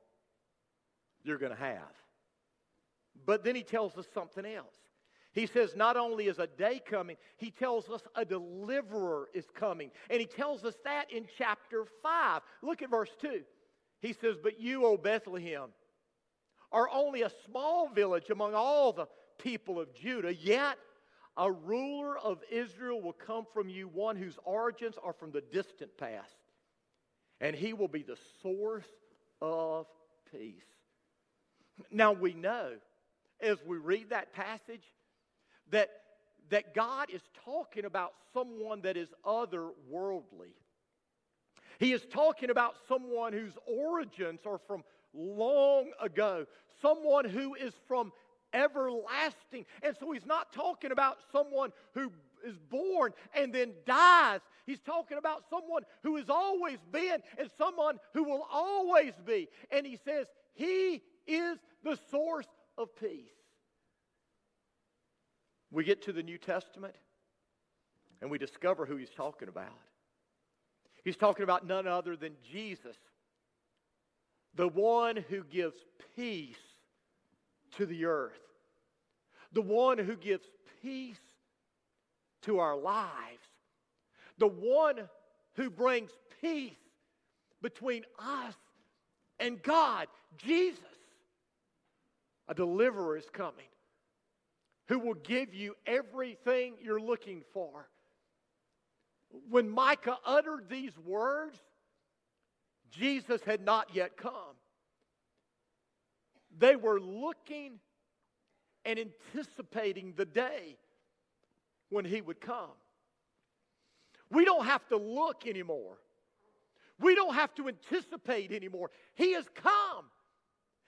you're 1.23 1.37
going 1.37 1.51
to 1.51 1.57
have. 1.57 1.93
But 3.25 3.43
then 3.43 3.55
he 3.55 3.63
tells 3.63 3.97
us 3.97 4.05
something 4.13 4.45
else. 4.45 4.75
He 5.33 5.45
says 5.45 5.75
not 5.75 5.97
only 5.97 6.27
is 6.27 6.39
a 6.39 6.47
day 6.47 6.81
coming, 6.83 7.15
he 7.37 7.51
tells 7.51 7.89
us 7.89 8.01
a 8.15 8.25
deliverer 8.25 9.29
is 9.33 9.45
coming. 9.53 9.91
And 10.09 10.19
he 10.19 10.25
tells 10.25 10.63
us 10.63 10.73
that 10.83 11.11
in 11.11 11.27
chapter 11.37 11.85
5. 12.01 12.41
Look 12.63 12.81
at 12.81 12.89
verse 12.89 13.11
2. 13.21 13.41
He 14.01 14.13
says, 14.13 14.37
But 14.41 14.59
you, 14.59 14.85
O 14.85 14.97
Bethlehem, 14.97 15.69
are 16.71 16.89
only 16.91 17.21
a 17.21 17.31
small 17.45 17.89
village 17.89 18.29
among 18.29 18.53
all 18.53 18.93
the 18.93 19.07
people 19.37 19.79
of 19.79 19.93
Judah, 19.93 20.33
yet 20.33 20.77
a 21.37 21.51
ruler 21.51 22.17
of 22.17 22.39
Israel 22.51 23.01
will 23.01 23.13
come 23.13 23.45
from 23.53 23.69
you, 23.69 23.87
one 23.87 24.15
whose 24.15 24.37
origins 24.43 24.95
are 25.03 25.13
from 25.13 25.31
the 25.31 25.41
distant 25.41 25.95
past. 25.97 26.35
And 27.39 27.55
he 27.55 27.73
will 27.73 27.87
be 27.87 28.03
the 28.03 28.17
source 28.41 28.87
of 29.41 29.85
peace. 30.31 30.63
Now 31.91 32.11
we 32.11 32.33
know 32.33 32.71
as 33.41 33.57
we 33.65 33.77
read 33.77 34.09
that 34.09 34.33
passage 34.33 34.83
that, 35.71 35.89
that 36.49 36.73
God 36.73 37.09
is 37.11 37.21
talking 37.45 37.85
about 37.85 38.13
someone 38.33 38.81
that 38.81 38.97
is 38.97 39.09
otherworldly. 39.25 40.53
He 41.79 41.93
is 41.93 42.01
talking 42.11 42.49
about 42.49 42.75
someone 42.87 43.33
whose 43.33 43.53
origins 43.67 44.39
are 44.45 44.59
from 44.65 44.83
long 45.13 45.91
ago, 46.01 46.45
someone 46.81 47.25
who 47.25 47.53
is 47.55 47.73
from 47.87 48.11
everlasting. 48.53 49.65
And 49.83 49.95
so 49.99 50.11
he's 50.11 50.25
not 50.25 50.51
talking 50.53 50.91
about 50.91 51.17
someone 51.31 51.71
who 51.93 52.11
is 52.43 52.57
born 52.69 53.13
and 53.35 53.53
then 53.53 53.73
dies. 53.85 54.39
He's 54.67 54.81
talking 54.81 55.17
about 55.17 55.45
someone 55.49 55.83
who 56.03 56.17
has 56.17 56.29
always 56.29 56.77
been 56.91 57.23
and 57.39 57.49
someone 57.57 57.99
who 58.13 58.25
will 58.25 58.45
always 58.51 59.13
be. 59.25 59.47
And 59.71 59.87
he 59.87 59.97
says, 60.03 60.27
He 60.53 61.01
is 61.25 61.57
the 61.83 61.97
source 62.11 62.47
of 62.77 62.93
peace. 62.97 63.31
We 65.71 65.85
get 65.85 66.03
to 66.03 66.13
the 66.13 66.21
New 66.21 66.37
Testament 66.37 66.95
and 68.21 68.29
we 68.29 68.37
discover 68.37 68.85
who 68.85 68.97
he's 68.97 69.09
talking 69.09 69.47
about. 69.47 69.71
He's 71.05 71.17
talking 71.17 71.43
about 71.43 71.65
none 71.65 71.87
other 71.87 72.17
than 72.17 72.33
Jesus, 72.51 72.97
the 74.53 74.67
one 74.67 75.15
who 75.29 75.45
gives 75.45 75.77
peace 76.17 76.57
to 77.77 77.85
the 77.85 78.05
earth, 78.05 78.33
the 79.53 79.61
one 79.61 79.97
who 79.97 80.17
gives 80.17 80.45
peace 80.81 81.15
to 82.41 82.59
our 82.59 82.75
lives, 82.75 83.47
the 84.37 84.47
one 84.47 85.09
who 85.55 85.69
brings 85.69 86.11
peace 86.41 86.73
between 87.61 88.03
us 88.19 88.55
and 89.39 89.61
God, 89.61 90.07
Jesus. 90.37 90.79
A 92.47 92.53
deliverer 92.53 93.17
is 93.17 93.25
coming 93.31 93.65
who 94.87 94.99
will 94.99 95.15
give 95.15 95.53
you 95.53 95.75
everything 95.85 96.75
you're 96.81 97.01
looking 97.01 97.43
for. 97.53 97.89
When 99.49 99.69
Micah 99.69 100.17
uttered 100.25 100.69
these 100.69 100.97
words, 101.05 101.59
Jesus 102.89 103.41
had 103.43 103.61
not 103.61 103.93
yet 103.93 104.15
come. 104.15 104.55
They 106.57 106.75
were 106.75 106.99
looking 106.99 107.79
and 108.85 108.97
anticipating 108.97 110.13
the 110.15 110.25
day 110.25 110.77
when 111.89 112.05
he 112.05 112.21
would 112.21 112.39
come. 112.39 112.71
We 114.29 114.45
don't 114.45 114.65
have 114.65 114.87
to 114.89 114.97
look 114.97 115.47
anymore. 115.47 115.97
We 116.99 117.15
don't 117.15 117.35
have 117.35 117.53
to 117.55 117.67
anticipate 117.67 118.51
anymore. 118.51 118.91
He 119.15 119.33
has 119.33 119.45
come. 119.55 120.05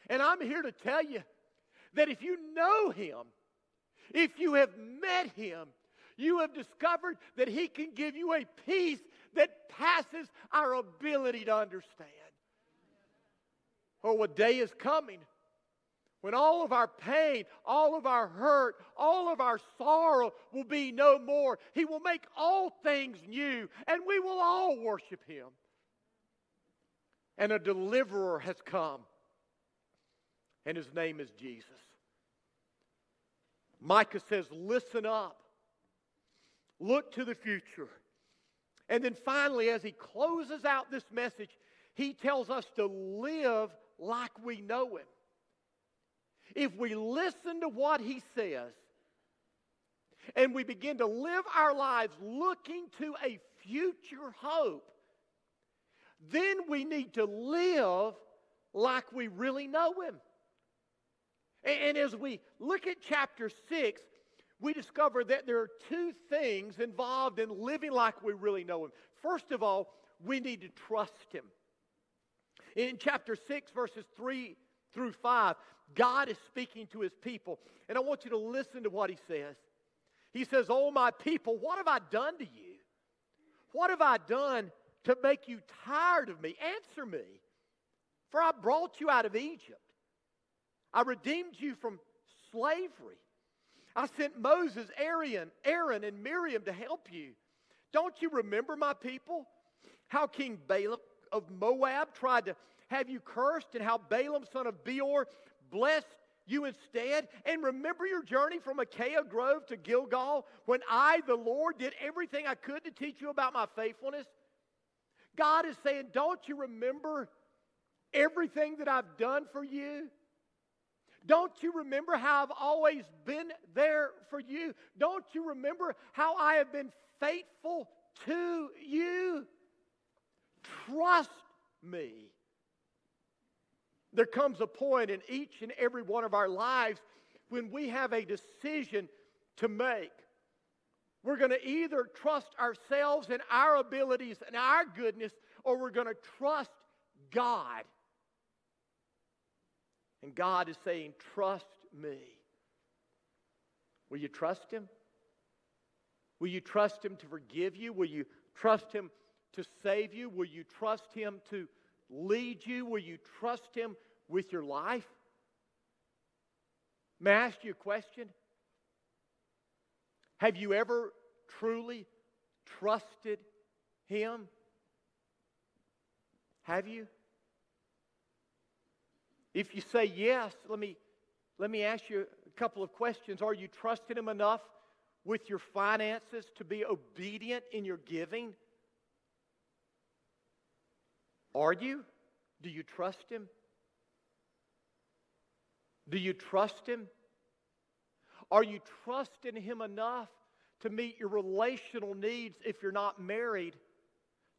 And 0.10 0.22
I'm 0.22 0.42
here 0.42 0.62
to 0.62 0.72
tell 0.72 1.04
you 1.04 1.22
that 1.94 2.10
if 2.10 2.22
you 2.22 2.38
know 2.54 2.90
him, 2.90 3.18
if 4.14 4.40
you 4.40 4.54
have 4.56 4.72
met 4.78 5.32
him, 5.36 5.68
you 6.20 6.40
have 6.40 6.54
discovered 6.54 7.18
that 7.38 7.48
He 7.48 7.68
can 7.68 7.92
give 7.96 8.16
you 8.16 8.34
a 8.34 8.46
peace 8.66 9.00
that 9.36 9.70
passes 9.70 10.28
our 10.52 10.74
ability 10.74 11.46
to 11.46 11.56
understand. 11.56 12.10
Oh, 14.04 14.22
a 14.24 14.28
day 14.28 14.58
is 14.58 14.72
coming 14.78 15.20
when 16.22 16.34
all 16.34 16.64
of 16.64 16.74
our 16.74 16.88
pain, 16.88 17.46
all 17.66 17.96
of 17.96 18.06
our 18.06 18.28
hurt, 18.28 18.76
all 18.98 19.32
of 19.32 19.40
our 19.40 19.60
sorrow 19.78 20.34
will 20.52 20.66
be 20.66 20.92
no 20.92 21.18
more. 21.18 21.60
He 21.74 21.86
will 21.86 22.02
make 22.02 22.26
all 22.36 22.72
things 22.84 23.18
new, 23.28 23.70
and 23.88 24.02
we 24.06 24.20
will 24.20 24.40
all 24.40 24.78
worship 24.78 25.22
Him. 25.28 25.48
And 27.38 27.52
a 27.52 27.60
deliverer 27.60 28.40
has 28.40 28.58
come, 28.66 29.02
and 30.66 30.76
His 30.76 30.94
name 30.94 31.20
is 31.22 31.30
Jesus. 31.32 31.70
Micah 33.82 34.20
says, 34.28 34.46
Listen 34.52 35.06
up, 35.06 35.38
look 36.80 37.14
to 37.14 37.24
the 37.24 37.36
future. 37.36 37.90
And 38.90 39.04
then 39.04 39.16
finally, 39.24 39.70
as 39.70 39.84
he 39.84 39.92
closes 39.92 40.66
out 40.66 40.90
this 40.90 41.06
message, 41.12 41.52
he 41.94 42.14
tells 42.14 42.50
us 42.50 42.66
to 42.76 42.88
live 42.88 43.70
like 44.00 44.32
we 44.44 44.62
know 44.62 44.98
him. 44.98 45.06
If 46.56 46.76
we 46.76 46.96
listen 46.96 47.62
to 47.62 47.70
what 47.70 48.02
he 48.02 48.22
says 48.36 48.74
and 50.36 50.54
we 50.54 50.64
begin 50.64 50.98
to 50.98 51.06
live 51.06 51.44
our 51.56 51.74
lives 51.74 52.14
looking 52.22 52.88
to 53.00 53.16
a 53.24 53.40
future 53.64 54.34
hope, 54.38 54.86
then 56.32 56.58
we 56.68 56.84
need 56.84 57.14
to 57.14 57.26
live 57.26 58.14
like 58.74 59.12
we 59.14 59.28
really 59.28 59.68
know 59.68 59.94
him. 60.02 60.16
And 61.64 61.98
as 61.98 62.16
we 62.16 62.40
look 62.60 62.88
at 62.88 62.98
chapter 63.02 63.50
6, 63.70 64.02
we 64.62 64.74
discover 64.74 65.24
that 65.24 65.46
there 65.46 65.60
are 65.60 65.70
two 65.90 66.14
things 66.30 66.80
involved 66.80 67.40
in 67.40 67.50
living 67.64 67.92
like 67.92 68.22
we 68.24 68.34
really 68.34 68.64
know 68.64 68.86
Him. 68.86 68.92
First 69.22 69.52
of 69.52 69.64
all, 69.64 69.88
we 70.24 70.40
need 70.40 70.62
to 70.62 70.70
trust 70.70 71.32
Him. 71.32 71.46
In 72.76 72.98
chapter 72.98 73.36
6, 73.36 73.72
verses 73.72 74.06
3 74.16 74.56
through 74.94 75.14
5, 75.14 75.56
God 75.96 76.30
is 76.30 76.38
speaking 76.48 76.88
to 76.88 77.02
His 77.02 77.14
people. 77.22 77.60
And 77.88 77.98
I 77.98 78.02
want 78.02 78.24
you 78.24 78.32
to 78.32 78.38
listen 78.38 78.84
to 78.84 78.90
what 78.90 79.10
He 79.10 79.18
says. 79.28 79.56
He 80.34 80.46
says, 80.46 80.68
Oh, 80.70 80.92
my 80.92 81.12
people, 81.12 81.58
what 81.58 81.78
have 81.78 81.88
I 81.88 82.00
done 82.12 82.38
to 82.38 82.46
you? 82.46 82.76
What 83.72 83.90
have 83.90 84.02
I 84.02 84.18
done 84.18 84.72
to 85.06 85.18
make 85.24 85.48
you 85.48 85.60
tired 85.86 86.30
of 86.30 86.42
me? 86.42 86.56
Answer 86.76 87.06
me. 87.06 87.24
For 88.32 88.42
I 88.42 88.52
brought 88.52 89.00
you 89.00 89.10
out 89.10 89.26
of 89.26 89.36
Egypt. 89.36 89.80
I 90.94 91.02
redeemed 91.02 91.54
you 91.58 91.76
from 91.76 92.00
slavery. 92.52 93.18
I 93.96 94.08
sent 94.18 94.40
Moses, 94.40 94.88
Aaron, 94.98 95.52
Aaron, 95.66 96.04
and 96.04 96.24
Miriam 96.24 96.64
to 96.64 96.72
help 96.72 97.08
you. 97.12 97.32
Don't 97.92 98.14
you 98.22 98.30
remember, 98.30 98.76
my 98.76 98.94
people, 98.94 99.48
how 100.08 100.28
King 100.28 100.60
Balaam 100.68 101.00
of 101.32 101.44
Moab 101.50 102.14
tried 102.14 102.46
to 102.46 102.56
have 102.90 103.10
you 103.10 103.20
cursed, 103.20 103.76
and 103.76 103.84
how 103.84 104.00
Balaam, 104.00 104.46
son 104.52 104.66
of 104.66 104.84
Beor, 104.84 105.28
blessed 105.72 106.08
you 106.46 106.66
instead? 106.66 107.28
And 107.46 107.64
remember 107.64 108.06
your 108.06 108.24
journey 108.24 108.60
from 108.60 108.80
Acacia 108.80 109.24
Grove 109.28 109.66
to 109.68 109.78
Gilgal 109.78 110.46
when 110.66 110.82
I, 110.90 111.22
the 111.28 111.36
Lord, 111.36 111.78
did 111.78 111.94
everything 112.02 112.48
I 112.48 112.56
could 112.56 112.84
to 112.86 112.92
teach 112.92 113.22
you 113.22 113.30
about 113.30 113.54
my 113.54 113.66
faithfulness? 113.76 114.26
God 115.38 115.66
is 115.66 115.76
saying, 115.84 116.08
Don't 116.14 116.40
you 116.48 116.62
remember 116.62 117.30
everything 118.14 118.78
that 118.78 118.88
I've 118.88 119.18
done 119.18 119.46
for 119.52 119.64
you? 119.64 120.10
Don't 121.26 121.52
you 121.62 121.74
remember 121.74 122.16
how 122.16 122.44
I've 122.44 122.52
always 122.60 123.04
been 123.26 123.50
there 123.76 124.12
for 124.30 124.40
you? 124.40 124.74
Don't 124.98 125.26
you 125.34 125.50
remember 125.50 125.96
how 126.14 126.36
I 126.36 126.56
have 126.56 126.72
been 126.72 126.92
faithful 127.20 127.90
to 128.26 128.70
you? 128.86 129.46
Trust 130.86 131.30
me. 131.84 132.29
There 134.20 134.26
comes 134.26 134.60
a 134.60 134.68
point 134.68 135.10
in 135.10 135.22
each 135.30 135.62
and 135.62 135.72
every 135.80 136.02
one 136.02 136.26
of 136.26 136.34
our 136.34 136.50
lives 136.50 137.00
when 137.48 137.72
we 137.72 137.88
have 137.88 138.12
a 138.12 138.26
decision 138.26 139.08
to 139.56 139.70
make. 139.70 140.12
We're 141.24 141.38
going 141.38 141.52
to 141.52 141.66
either 141.66 142.06
trust 142.14 142.50
ourselves 142.60 143.30
and 143.30 143.42
our 143.50 143.78
abilities 143.78 144.36
and 144.46 144.58
our 144.58 144.84
goodness, 144.84 145.32
or 145.64 145.80
we're 145.80 145.90
going 145.90 146.08
to 146.08 146.18
trust 146.38 146.72
God 147.32 147.86
and 150.22 150.36
God 150.36 150.68
is 150.68 150.76
saying, 150.84 151.14
Trust 151.34 151.66
me. 151.98 152.18
Will 154.10 154.18
you 154.18 154.28
trust 154.28 154.70
Him? 154.70 154.90
Will 156.42 156.50
you 156.50 156.60
trust 156.60 157.06
Him 157.06 157.16
to 157.16 157.26
forgive 157.26 157.78
you? 157.78 157.94
Will 157.94 158.10
you 158.10 158.26
trust 158.54 158.92
Him 158.92 159.12
to 159.54 159.64
save 159.82 160.14
you? 160.14 160.30
Will 160.30 160.44
you 160.44 160.66
trust 160.66 161.14
Him 161.14 161.40
to 161.52 161.70
lead 162.10 162.66
you? 162.66 162.86
Will 162.86 163.00
you 163.00 163.18
trust 163.40 163.74
Him 163.74 163.96
with 164.30 164.54
your 164.54 164.64
life? 164.64 165.08
May 167.20 167.32
I 167.32 167.48
ask 167.48 167.58
you 167.64 167.72
a 167.72 167.74
question? 167.74 168.30
Have 170.38 170.56
you 170.56 170.74
ever 170.74 171.12
truly 171.60 172.06
trusted 172.80 173.40
Him? 174.08 174.48
Have 176.64 176.88
you? 176.88 177.08
If 179.54 179.76
you 179.76 179.82
say 179.92 180.06
yes, 180.06 180.54
let 180.70 180.80
me, 180.80 180.96
let 181.58 181.70
me 181.70 181.84
ask 181.84 182.10
you 182.10 182.22
a 182.22 182.60
couple 182.60 182.84
of 182.84 182.94
questions. 182.94 183.42
Are 183.42 183.54
you 183.54 183.68
trusting 183.68 184.18
Him 184.18 184.30
enough 184.30 184.62
with 185.26 185.50
your 185.50 185.60
finances 185.60 186.46
to 186.58 186.64
be 186.64 186.86
obedient 186.86 187.64
in 187.74 187.84
your 187.84 187.98
giving? 187.98 188.54
Are 191.54 191.74
you? 191.74 192.06
Do 192.62 192.70
you 192.70 192.84
trust 192.84 193.26
Him? 193.30 193.50
Do 196.10 196.18
you 196.18 196.34
trust 196.34 196.88
Him? 196.88 197.08
Are 198.52 198.64
you 198.64 198.80
trusting 199.04 199.56
Him 199.56 199.82
enough 199.82 200.30
to 200.82 200.90
meet 200.90 201.20
your 201.20 201.30
relational 201.30 202.14
needs 202.14 202.58
if 202.66 202.82
you're 202.82 202.92
not 202.92 203.22
married? 203.22 203.76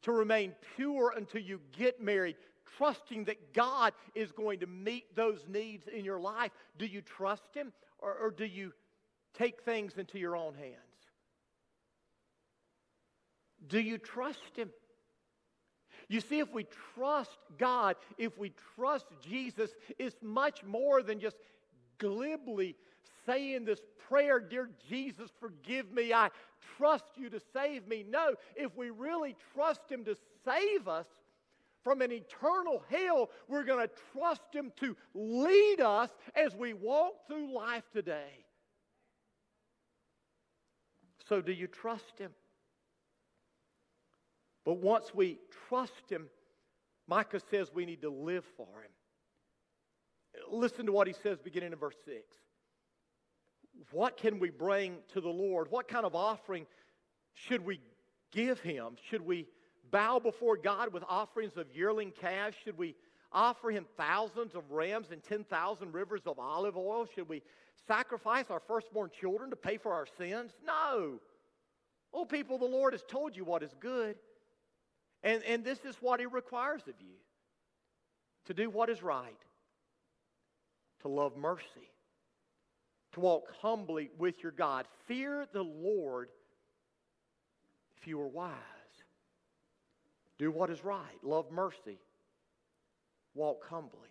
To 0.02 0.12
remain 0.12 0.54
pure 0.76 1.12
until 1.16 1.42
you 1.42 1.60
get 1.76 2.00
married? 2.00 2.36
trusting 2.76 3.24
that 3.24 3.52
God 3.52 3.92
is 4.14 4.32
going 4.32 4.60
to 4.60 4.66
meet 4.66 5.14
those 5.16 5.44
needs 5.48 5.86
in 5.88 6.04
your 6.04 6.20
life. 6.20 6.52
Do 6.78 6.86
you 6.86 7.02
trust 7.02 7.54
Him 7.54 7.72
or, 7.98 8.14
or 8.14 8.30
do 8.30 8.44
you 8.44 8.72
take 9.34 9.62
things 9.62 9.94
into 9.96 10.18
your 10.18 10.36
own 10.36 10.54
hands? 10.54 10.76
Do 13.66 13.80
you 13.80 13.98
trust 13.98 14.56
Him? 14.56 14.70
You 16.10 16.20
see, 16.20 16.40
if 16.40 16.52
we 16.52 16.66
trust 16.96 17.38
God, 17.56 17.94
if 18.18 18.36
we 18.36 18.52
trust 18.74 19.06
Jesus, 19.22 19.70
it's 19.96 20.16
much 20.20 20.64
more 20.64 21.04
than 21.04 21.20
just 21.20 21.36
glibly 21.98 22.74
saying 23.24 23.64
this 23.64 23.80
prayer, 24.08 24.40
Dear 24.40 24.70
Jesus, 24.88 25.30
forgive 25.38 25.92
me. 25.92 26.12
I 26.12 26.30
trust 26.76 27.04
you 27.14 27.30
to 27.30 27.40
save 27.52 27.86
me. 27.86 28.04
No, 28.08 28.34
if 28.56 28.76
we 28.76 28.90
really 28.90 29.36
trust 29.54 29.82
Him 29.88 30.04
to 30.04 30.16
save 30.44 30.88
us, 30.88 31.06
from 31.84 32.02
an 32.02 32.10
eternal 32.10 32.82
hell, 32.90 33.30
we're 33.48 33.64
going 33.64 33.86
to 33.86 33.94
trust 34.12 34.42
Him 34.52 34.72
to 34.80 34.96
lead 35.14 35.80
us 35.80 36.10
as 36.34 36.56
we 36.56 36.72
walk 36.74 37.26
through 37.28 37.54
life 37.54 37.84
today. 37.92 38.44
So, 41.28 41.40
do 41.40 41.52
you 41.52 41.68
trust 41.68 42.18
Him? 42.18 42.32
But 44.70 44.78
once 44.78 45.12
we 45.12 45.40
trust 45.68 46.08
Him, 46.08 46.28
Micah 47.08 47.40
says 47.50 47.72
we 47.74 47.84
need 47.84 48.02
to 48.02 48.08
live 48.08 48.44
for 48.56 48.68
Him. 48.84 48.92
Listen 50.48 50.86
to 50.86 50.92
what 50.92 51.08
he 51.08 51.12
says 51.12 51.40
beginning 51.40 51.72
in 51.72 51.78
verse 51.80 51.96
6. 52.04 52.18
What 53.90 54.16
can 54.16 54.38
we 54.38 54.50
bring 54.50 54.98
to 55.12 55.20
the 55.20 55.28
Lord? 55.28 55.72
What 55.72 55.88
kind 55.88 56.06
of 56.06 56.14
offering 56.14 56.66
should 57.34 57.66
we 57.66 57.80
give 58.30 58.60
Him? 58.60 58.90
Should 59.08 59.26
we 59.26 59.48
bow 59.90 60.20
before 60.20 60.56
God 60.56 60.92
with 60.92 61.02
offerings 61.08 61.56
of 61.56 61.66
yearling 61.74 62.12
calves? 62.12 62.56
Should 62.62 62.78
we 62.78 62.94
offer 63.32 63.72
him 63.72 63.86
thousands 63.96 64.54
of 64.54 64.70
rams 64.70 65.08
and 65.10 65.20
10,000 65.20 65.92
rivers 65.92 66.22
of 66.26 66.38
olive 66.38 66.76
oil? 66.76 67.08
Should 67.12 67.28
we 67.28 67.42
sacrifice 67.88 68.44
our 68.50 68.60
firstborn 68.60 69.10
children 69.20 69.50
to 69.50 69.56
pay 69.56 69.78
for 69.78 69.92
our 69.92 70.06
sins? 70.16 70.52
No. 70.64 71.18
Oh, 72.14 72.24
people, 72.24 72.56
the 72.56 72.66
Lord 72.66 72.92
has 72.92 73.02
told 73.02 73.36
you 73.36 73.44
what 73.44 73.64
is 73.64 73.74
good. 73.80 74.14
And, 75.22 75.42
and 75.44 75.64
this 75.64 75.78
is 75.84 75.96
what 76.00 76.20
he 76.20 76.26
requires 76.26 76.82
of 76.82 76.94
you 77.00 77.16
to 78.46 78.54
do 78.54 78.70
what 78.70 78.88
is 78.88 79.02
right, 79.02 79.38
to 81.02 81.08
love 81.08 81.36
mercy, 81.36 81.90
to 83.12 83.20
walk 83.20 83.44
humbly 83.60 84.10
with 84.18 84.42
your 84.42 84.52
God. 84.52 84.86
Fear 85.06 85.46
the 85.52 85.62
Lord 85.62 86.28
if 87.98 88.06
you 88.06 88.20
are 88.20 88.28
wise. 88.28 88.54
Do 90.38 90.50
what 90.50 90.70
is 90.70 90.82
right, 90.82 91.22
love 91.22 91.50
mercy, 91.50 91.98
walk 93.34 93.62
humbly. 93.68 94.08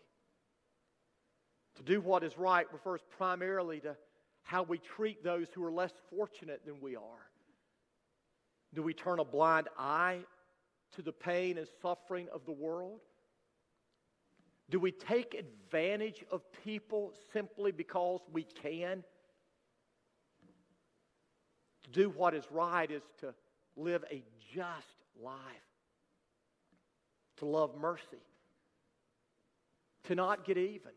To 1.77 1.83
do 1.83 2.01
what 2.01 2.23
is 2.23 2.37
right 2.37 2.71
refers 2.71 3.01
primarily 3.17 3.79
to 3.79 3.95
how 4.43 4.63
we 4.63 4.77
treat 4.77 5.23
those 5.23 5.47
who 5.53 5.63
are 5.63 5.71
less 5.71 5.93
fortunate 6.09 6.61
than 6.65 6.81
we 6.81 6.95
are. 6.95 7.29
Do 8.73 8.83
we 8.83 8.93
turn 8.93 9.19
a 9.19 9.23
blind 9.23 9.69
eye 9.77 10.19
to 10.95 11.01
the 11.01 11.11
pain 11.11 11.57
and 11.57 11.67
suffering 11.81 12.27
of 12.33 12.45
the 12.45 12.51
world? 12.51 12.99
Do 14.69 14.79
we 14.79 14.91
take 14.91 15.33
advantage 15.33 16.23
of 16.31 16.41
people 16.63 17.13
simply 17.33 17.71
because 17.71 18.21
we 18.31 18.43
can? 18.43 19.03
To 21.83 21.89
do 21.89 22.09
what 22.09 22.35
is 22.35 22.43
right 22.51 22.89
is 22.89 23.01
to 23.21 23.33
live 23.75 24.03
a 24.11 24.23
just 24.53 24.95
life, 25.21 25.35
to 27.37 27.45
love 27.45 27.75
mercy, 27.79 28.23
to 30.03 30.15
not 30.15 30.45
get 30.45 30.57
even, 30.57 30.91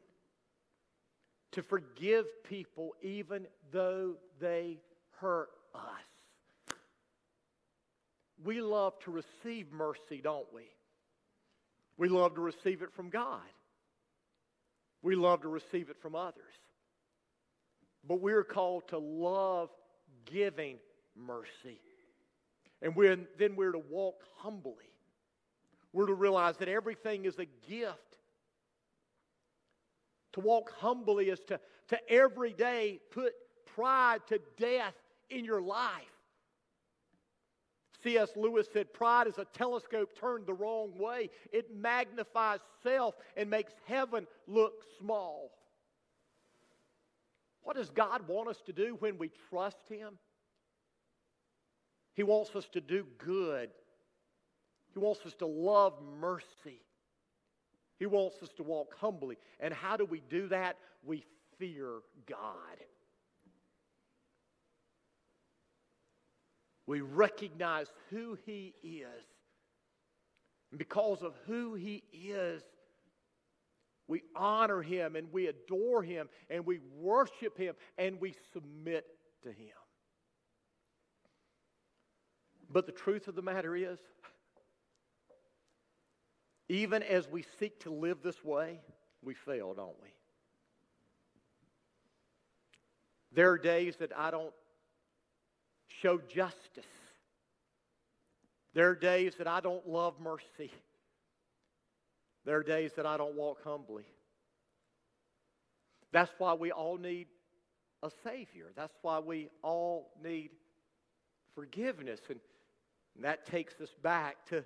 to 1.52 1.62
forgive 1.62 2.26
people 2.44 2.94
even 3.00 3.46
though 3.72 4.16
they 4.40 4.78
hurt 5.20 5.50
us. 5.74 6.11
We 8.44 8.60
love 8.60 8.98
to 9.00 9.10
receive 9.10 9.72
mercy, 9.72 10.20
don't 10.22 10.52
we? 10.52 10.62
We 11.96 12.08
love 12.08 12.34
to 12.34 12.40
receive 12.40 12.82
it 12.82 12.92
from 12.94 13.10
God. 13.10 13.40
We 15.02 15.14
love 15.14 15.42
to 15.42 15.48
receive 15.48 15.90
it 15.90 15.96
from 16.00 16.14
others. 16.14 16.42
But 18.06 18.20
we're 18.20 18.44
called 18.44 18.88
to 18.88 18.98
love 18.98 19.70
giving 20.24 20.78
mercy. 21.16 21.80
And 22.80 22.96
we're, 22.96 23.18
then 23.38 23.54
we're 23.54 23.72
to 23.72 23.82
walk 23.90 24.22
humbly. 24.38 24.90
We're 25.92 26.06
to 26.06 26.14
realize 26.14 26.56
that 26.58 26.68
everything 26.68 27.26
is 27.26 27.38
a 27.38 27.46
gift. 27.68 27.98
To 30.32 30.40
walk 30.40 30.72
humbly 30.78 31.28
is 31.28 31.40
to, 31.48 31.60
to 31.88 32.10
every 32.10 32.52
day 32.52 33.00
put 33.10 33.34
pride 33.74 34.20
to 34.28 34.40
death 34.56 34.94
in 35.30 35.44
your 35.44 35.60
life. 35.60 36.11
C.S. 38.02 38.30
Lewis 38.36 38.66
said, 38.72 38.92
Pride 38.92 39.26
is 39.26 39.38
a 39.38 39.44
telescope 39.44 40.10
turned 40.18 40.46
the 40.46 40.54
wrong 40.54 40.92
way. 40.98 41.30
It 41.52 41.74
magnifies 41.74 42.60
self 42.82 43.14
and 43.36 43.48
makes 43.48 43.72
heaven 43.86 44.26
look 44.46 44.72
small. 44.98 45.50
What 47.62 47.76
does 47.76 47.90
God 47.90 48.26
want 48.26 48.48
us 48.48 48.60
to 48.66 48.72
do 48.72 48.96
when 48.98 49.18
we 49.18 49.30
trust 49.48 49.78
Him? 49.88 50.18
He 52.14 52.22
wants 52.22 52.54
us 52.56 52.68
to 52.72 52.80
do 52.80 53.06
good. 53.18 53.70
He 54.92 54.98
wants 54.98 55.20
us 55.24 55.34
to 55.34 55.46
love 55.46 55.94
mercy. 56.20 56.82
He 57.98 58.06
wants 58.06 58.42
us 58.42 58.50
to 58.56 58.62
walk 58.62 58.94
humbly. 58.98 59.38
And 59.60 59.72
how 59.72 59.96
do 59.96 60.04
we 60.04 60.20
do 60.28 60.48
that? 60.48 60.76
We 61.04 61.24
fear 61.58 62.00
God. 62.26 62.76
We 66.86 67.00
recognize 67.00 67.86
who 68.10 68.36
He 68.44 68.74
is. 68.82 69.24
And 70.70 70.78
because 70.78 71.22
of 71.22 71.34
who 71.46 71.74
He 71.74 72.02
is, 72.12 72.62
we 74.08 74.22
honor 74.34 74.82
Him 74.82 75.16
and 75.16 75.32
we 75.32 75.46
adore 75.46 76.02
Him 76.02 76.28
and 76.50 76.66
we 76.66 76.80
worship 76.98 77.56
Him 77.56 77.74
and 77.98 78.20
we 78.20 78.34
submit 78.52 79.06
to 79.42 79.48
Him. 79.48 79.68
But 82.70 82.86
the 82.86 82.92
truth 82.92 83.28
of 83.28 83.34
the 83.34 83.42
matter 83.42 83.76
is, 83.76 83.98
even 86.68 87.02
as 87.02 87.28
we 87.28 87.44
seek 87.60 87.78
to 87.80 87.90
live 87.90 88.22
this 88.22 88.42
way, 88.42 88.80
we 89.22 89.34
fail, 89.34 89.74
don't 89.74 90.00
we? 90.02 90.08
There 93.34 93.50
are 93.50 93.58
days 93.58 93.96
that 93.96 94.10
I 94.16 94.30
don't 94.30 94.52
show 96.02 96.18
justice. 96.18 96.84
There 98.74 98.88
are 98.88 98.94
days 98.94 99.34
that 99.38 99.46
I 99.46 99.60
don't 99.60 99.86
love 99.86 100.14
mercy. 100.20 100.72
There 102.44 102.56
are 102.56 102.62
days 102.62 102.90
that 102.96 103.06
I 103.06 103.16
don't 103.16 103.36
walk 103.36 103.62
humbly. 103.62 104.04
That's 106.12 106.32
why 106.38 106.54
we 106.54 106.72
all 106.72 106.98
need 106.98 107.28
a 108.02 108.10
Savior. 108.24 108.66
That's 108.76 108.96
why 109.02 109.20
we 109.20 109.48
all 109.62 110.10
need 110.22 110.50
forgiveness. 111.54 112.20
And 112.28 112.40
that 113.20 113.46
takes 113.46 113.74
us 113.80 113.94
back 114.02 114.46
to 114.48 114.64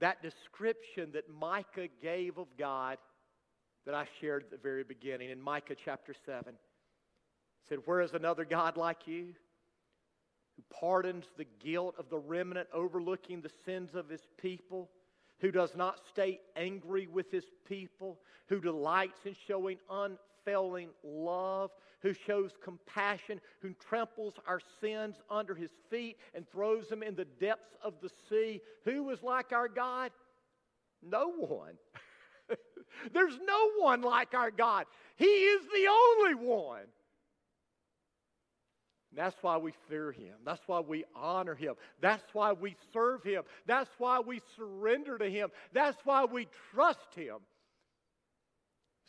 that 0.00 0.22
description 0.22 1.10
that 1.12 1.28
Micah 1.28 1.88
gave 2.00 2.38
of 2.38 2.46
God 2.58 2.98
that 3.84 3.94
I 3.94 4.06
shared 4.20 4.44
at 4.44 4.50
the 4.50 4.56
very 4.56 4.84
beginning 4.84 5.30
in 5.30 5.40
Micah 5.40 5.76
chapter 5.84 6.14
7. 6.24 6.54
said, 7.68 7.78
Where 7.84 8.00
is 8.00 8.12
another 8.12 8.44
God 8.44 8.76
like 8.76 9.06
you? 9.06 9.34
Pardons 10.70 11.26
the 11.36 11.46
guilt 11.62 11.94
of 11.98 12.08
the 12.08 12.18
remnant, 12.18 12.68
overlooking 12.72 13.40
the 13.40 13.50
sins 13.64 13.94
of 13.94 14.08
his 14.08 14.26
people, 14.40 14.88
who 15.40 15.50
does 15.50 15.74
not 15.74 16.00
stay 16.08 16.40
angry 16.56 17.06
with 17.06 17.30
his 17.30 17.44
people, 17.66 18.18
who 18.46 18.60
delights 18.60 19.20
in 19.24 19.34
showing 19.46 19.78
unfailing 19.90 20.88
love, 21.02 21.70
who 22.00 22.12
shows 22.12 22.52
compassion, 22.62 23.40
who 23.60 23.72
tramples 23.74 24.34
our 24.46 24.60
sins 24.80 25.16
under 25.30 25.54
his 25.54 25.70
feet 25.90 26.16
and 26.34 26.48
throws 26.48 26.88
them 26.88 27.02
in 27.02 27.14
the 27.14 27.24
depths 27.24 27.76
of 27.82 27.94
the 28.00 28.10
sea. 28.28 28.60
Who 28.84 29.10
is 29.10 29.22
like 29.22 29.52
our 29.52 29.68
God? 29.68 30.10
No 31.02 31.30
one. 31.30 31.74
There's 33.12 33.38
no 33.44 33.70
one 33.78 34.02
like 34.02 34.34
our 34.34 34.50
God. 34.50 34.86
He 35.16 35.26
is 35.26 35.62
the 35.62 35.88
only 35.88 36.34
one. 36.34 36.84
That's 39.14 39.36
why 39.42 39.58
we 39.58 39.72
fear 39.88 40.10
him. 40.10 40.34
That's 40.44 40.62
why 40.66 40.80
we 40.80 41.04
honor 41.14 41.54
him. 41.54 41.74
That's 42.00 42.24
why 42.32 42.52
we 42.52 42.76
serve 42.92 43.22
him. 43.22 43.42
That's 43.66 43.90
why 43.98 44.20
we 44.20 44.40
surrender 44.56 45.18
to 45.18 45.28
him. 45.28 45.50
That's 45.72 45.98
why 46.04 46.24
we 46.24 46.48
trust 46.72 47.14
him. 47.14 47.36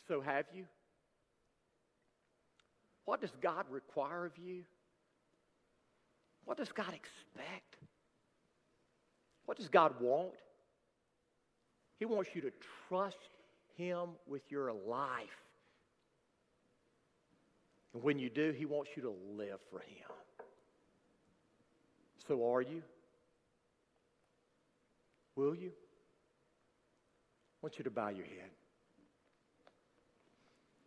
So, 0.07 0.19
have 0.19 0.45
you? 0.53 0.65
What 3.05 3.21
does 3.21 3.31
God 3.41 3.65
require 3.69 4.25
of 4.25 4.37
you? 4.37 4.63
What 6.45 6.57
does 6.57 6.71
God 6.71 6.93
expect? 6.93 7.77
What 9.45 9.57
does 9.57 9.69
God 9.69 9.93
want? 10.01 10.33
He 11.99 12.05
wants 12.05 12.31
you 12.33 12.41
to 12.41 12.51
trust 12.89 13.17
him 13.77 14.09
with 14.27 14.41
your 14.49 14.73
life. 14.73 15.43
And 17.93 18.03
when 18.03 18.19
you 18.19 18.29
do, 18.29 18.51
He 18.51 18.65
wants 18.65 18.91
you 18.95 19.03
to 19.03 19.13
live 19.37 19.59
for 19.69 19.79
Him. 19.79 20.09
So 22.27 22.53
are 22.53 22.61
you? 22.61 22.81
Will 25.35 25.55
you? 25.55 25.69
I 25.69 27.57
want 27.61 27.77
you 27.77 27.83
to 27.83 27.91
bow 27.91 28.09
your 28.09 28.25
head. 28.25 28.49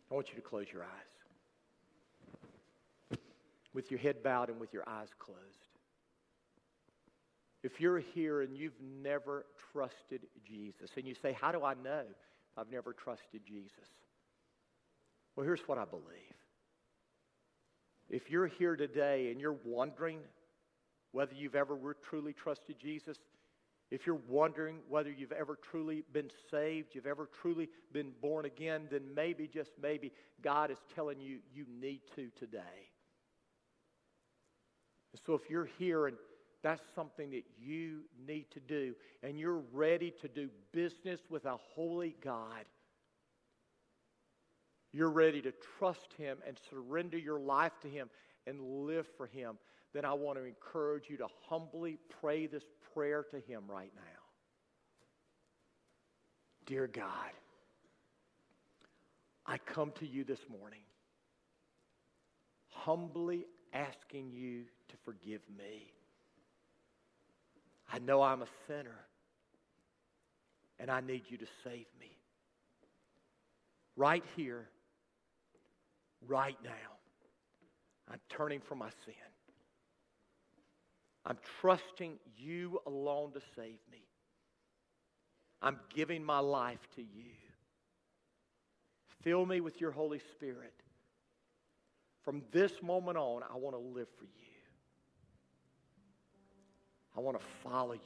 I 0.09 0.15
want 0.15 0.29
you 0.29 0.35
to 0.35 0.41
close 0.41 0.67
your 0.71 0.83
eyes. 0.83 0.89
With 3.73 3.91
your 3.91 3.99
head 3.99 4.23
bowed 4.23 4.49
and 4.49 4.59
with 4.59 4.73
your 4.73 4.87
eyes 4.87 5.09
closed. 5.19 5.39
If 7.63 7.81
you're 7.81 7.99
here 7.99 8.41
and 8.41 8.55
you've 8.55 8.79
never 9.03 9.45
trusted 9.71 10.21
Jesus, 10.45 10.91
and 10.95 11.05
you 11.05 11.13
say, 11.13 11.35
How 11.39 11.51
do 11.51 11.63
I 11.63 11.73
know 11.73 12.03
I've 12.55 12.71
never 12.71 12.93
trusted 12.93 13.41
Jesus? 13.45 13.89
Well, 15.35 15.45
here's 15.45 15.67
what 15.67 15.77
I 15.77 15.85
believe. 15.85 16.36
If 18.09 18.29
you're 18.29 18.47
here 18.47 18.75
today 18.75 19.31
and 19.31 19.39
you're 19.39 19.57
wondering 19.65 20.19
whether 21.11 21.33
you've 21.33 21.55
ever 21.55 21.77
truly 22.09 22.33
trusted 22.33 22.79
Jesus, 22.79 23.17
if 23.89 24.05
you're 24.05 24.19
wondering 24.27 24.79
whether 24.89 25.09
you've 25.09 25.31
ever 25.31 25.57
truly 25.61 26.03
been 26.11 26.29
saved, 26.51 26.89
you've 26.93 27.05
ever 27.05 27.29
truly 27.41 27.69
been 27.93 28.11
born 28.21 28.45
again, 28.45 28.87
then 28.91 29.03
maybe, 29.15 29.47
just 29.47 29.71
maybe, 29.81 30.11
God 30.41 30.71
is 30.71 30.77
telling 30.93 31.21
you 31.21 31.39
you 31.53 31.65
need 31.79 32.01
to 32.15 32.29
today. 32.37 32.89
So 35.25 35.33
if 35.33 35.49
you're 35.49 35.69
here 35.79 36.07
and 36.07 36.17
that's 36.63 36.83
something 36.95 37.29
that 37.31 37.43
you 37.57 38.01
need 38.27 38.51
to 38.51 38.59
do, 38.59 38.93
and 39.23 39.39
you're 39.39 39.61
ready 39.71 40.11
to 40.21 40.27
do 40.27 40.49
business 40.73 41.21
with 41.29 41.45
a 41.45 41.55
holy 41.55 42.15
God, 42.21 42.65
you're 44.97 45.11
ready 45.11 45.41
to 45.43 45.53
trust 45.77 46.13
Him 46.17 46.39
and 46.47 46.57
surrender 46.69 47.17
your 47.17 47.39
life 47.39 47.73
to 47.83 47.87
Him 47.87 48.09
and 48.47 48.85
live 48.87 49.05
for 49.15 49.27
Him, 49.27 49.57
then 49.93 50.05
I 50.05 50.13
want 50.13 50.39
to 50.39 50.43
encourage 50.43 51.03
you 51.07 51.17
to 51.17 51.27
humbly 51.47 51.99
pray 52.19 52.47
this 52.47 52.63
prayer 52.93 53.23
to 53.31 53.39
Him 53.39 53.63
right 53.67 53.91
now. 53.95 54.01
Dear 56.65 56.87
God, 56.87 57.31
I 59.45 59.57
come 59.59 59.91
to 59.99 60.07
you 60.07 60.23
this 60.23 60.41
morning, 60.49 60.81
humbly 62.69 63.45
asking 63.73 64.31
you 64.31 64.63
to 64.89 64.97
forgive 65.05 65.41
me. 65.57 65.93
I 67.93 67.99
know 67.99 68.21
I'm 68.21 68.41
a 68.41 68.47
sinner, 68.67 69.05
and 70.79 70.89
I 70.89 71.01
need 71.01 71.23
you 71.29 71.37
to 71.37 71.47
save 71.63 71.85
me. 71.99 72.17
Right 73.95 74.23
here, 74.35 74.67
right 76.27 76.57
now. 76.63 76.71
I'm 78.09 78.19
turning 78.29 78.61
from 78.61 78.79
my 78.79 78.89
sin. 79.05 79.13
I'm 81.25 81.37
trusting 81.59 82.13
you 82.37 82.79
alone 82.87 83.33
to 83.33 83.41
save 83.55 83.79
me. 83.91 84.05
I'm 85.61 85.77
giving 85.93 86.23
my 86.23 86.39
life 86.39 86.87
to 86.95 87.01
you. 87.01 87.33
Fill 89.23 89.45
me 89.45 89.59
with 89.59 89.81
your 89.81 89.91
Holy 89.91 90.19
Spirit. 90.19 90.73
From 92.23 92.43
this 92.51 92.71
moment 92.81 93.17
on, 93.17 93.41
I 93.43 93.57
want 93.57 93.75
to 93.75 93.79
live 93.79 94.07
for 94.17 94.25
you. 94.25 94.29
I 97.15 97.19
want 97.19 97.39
to 97.39 97.45
follow 97.63 97.93
you. 97.93 97.99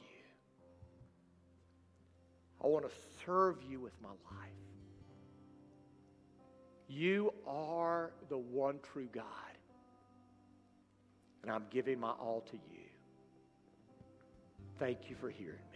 I 2.64 2.66
want 2.66 2.84
to 2.88 2.94
serve 3.24 3.56
you 3.68 3.80
with 3.80 3.92
my 4.00 4.08
life. 4.08 4.61
You 6.94 7.32
are 7.46 8.10
the 8.28 8.36
one 8.36 8.78
true 8.92 9.08
God. 9.14 9.24
And 11.42 11.50
I'm 11.50 11.64
giving 11.70 11.98
my 11.98 12.10
all 12.10 12.44
to 12.50 12.56
you. 12.56 12.84
Thank 14.78 15.08
you 15.08 15.16
for 15.18 15.30
hearing. 15.30 15.71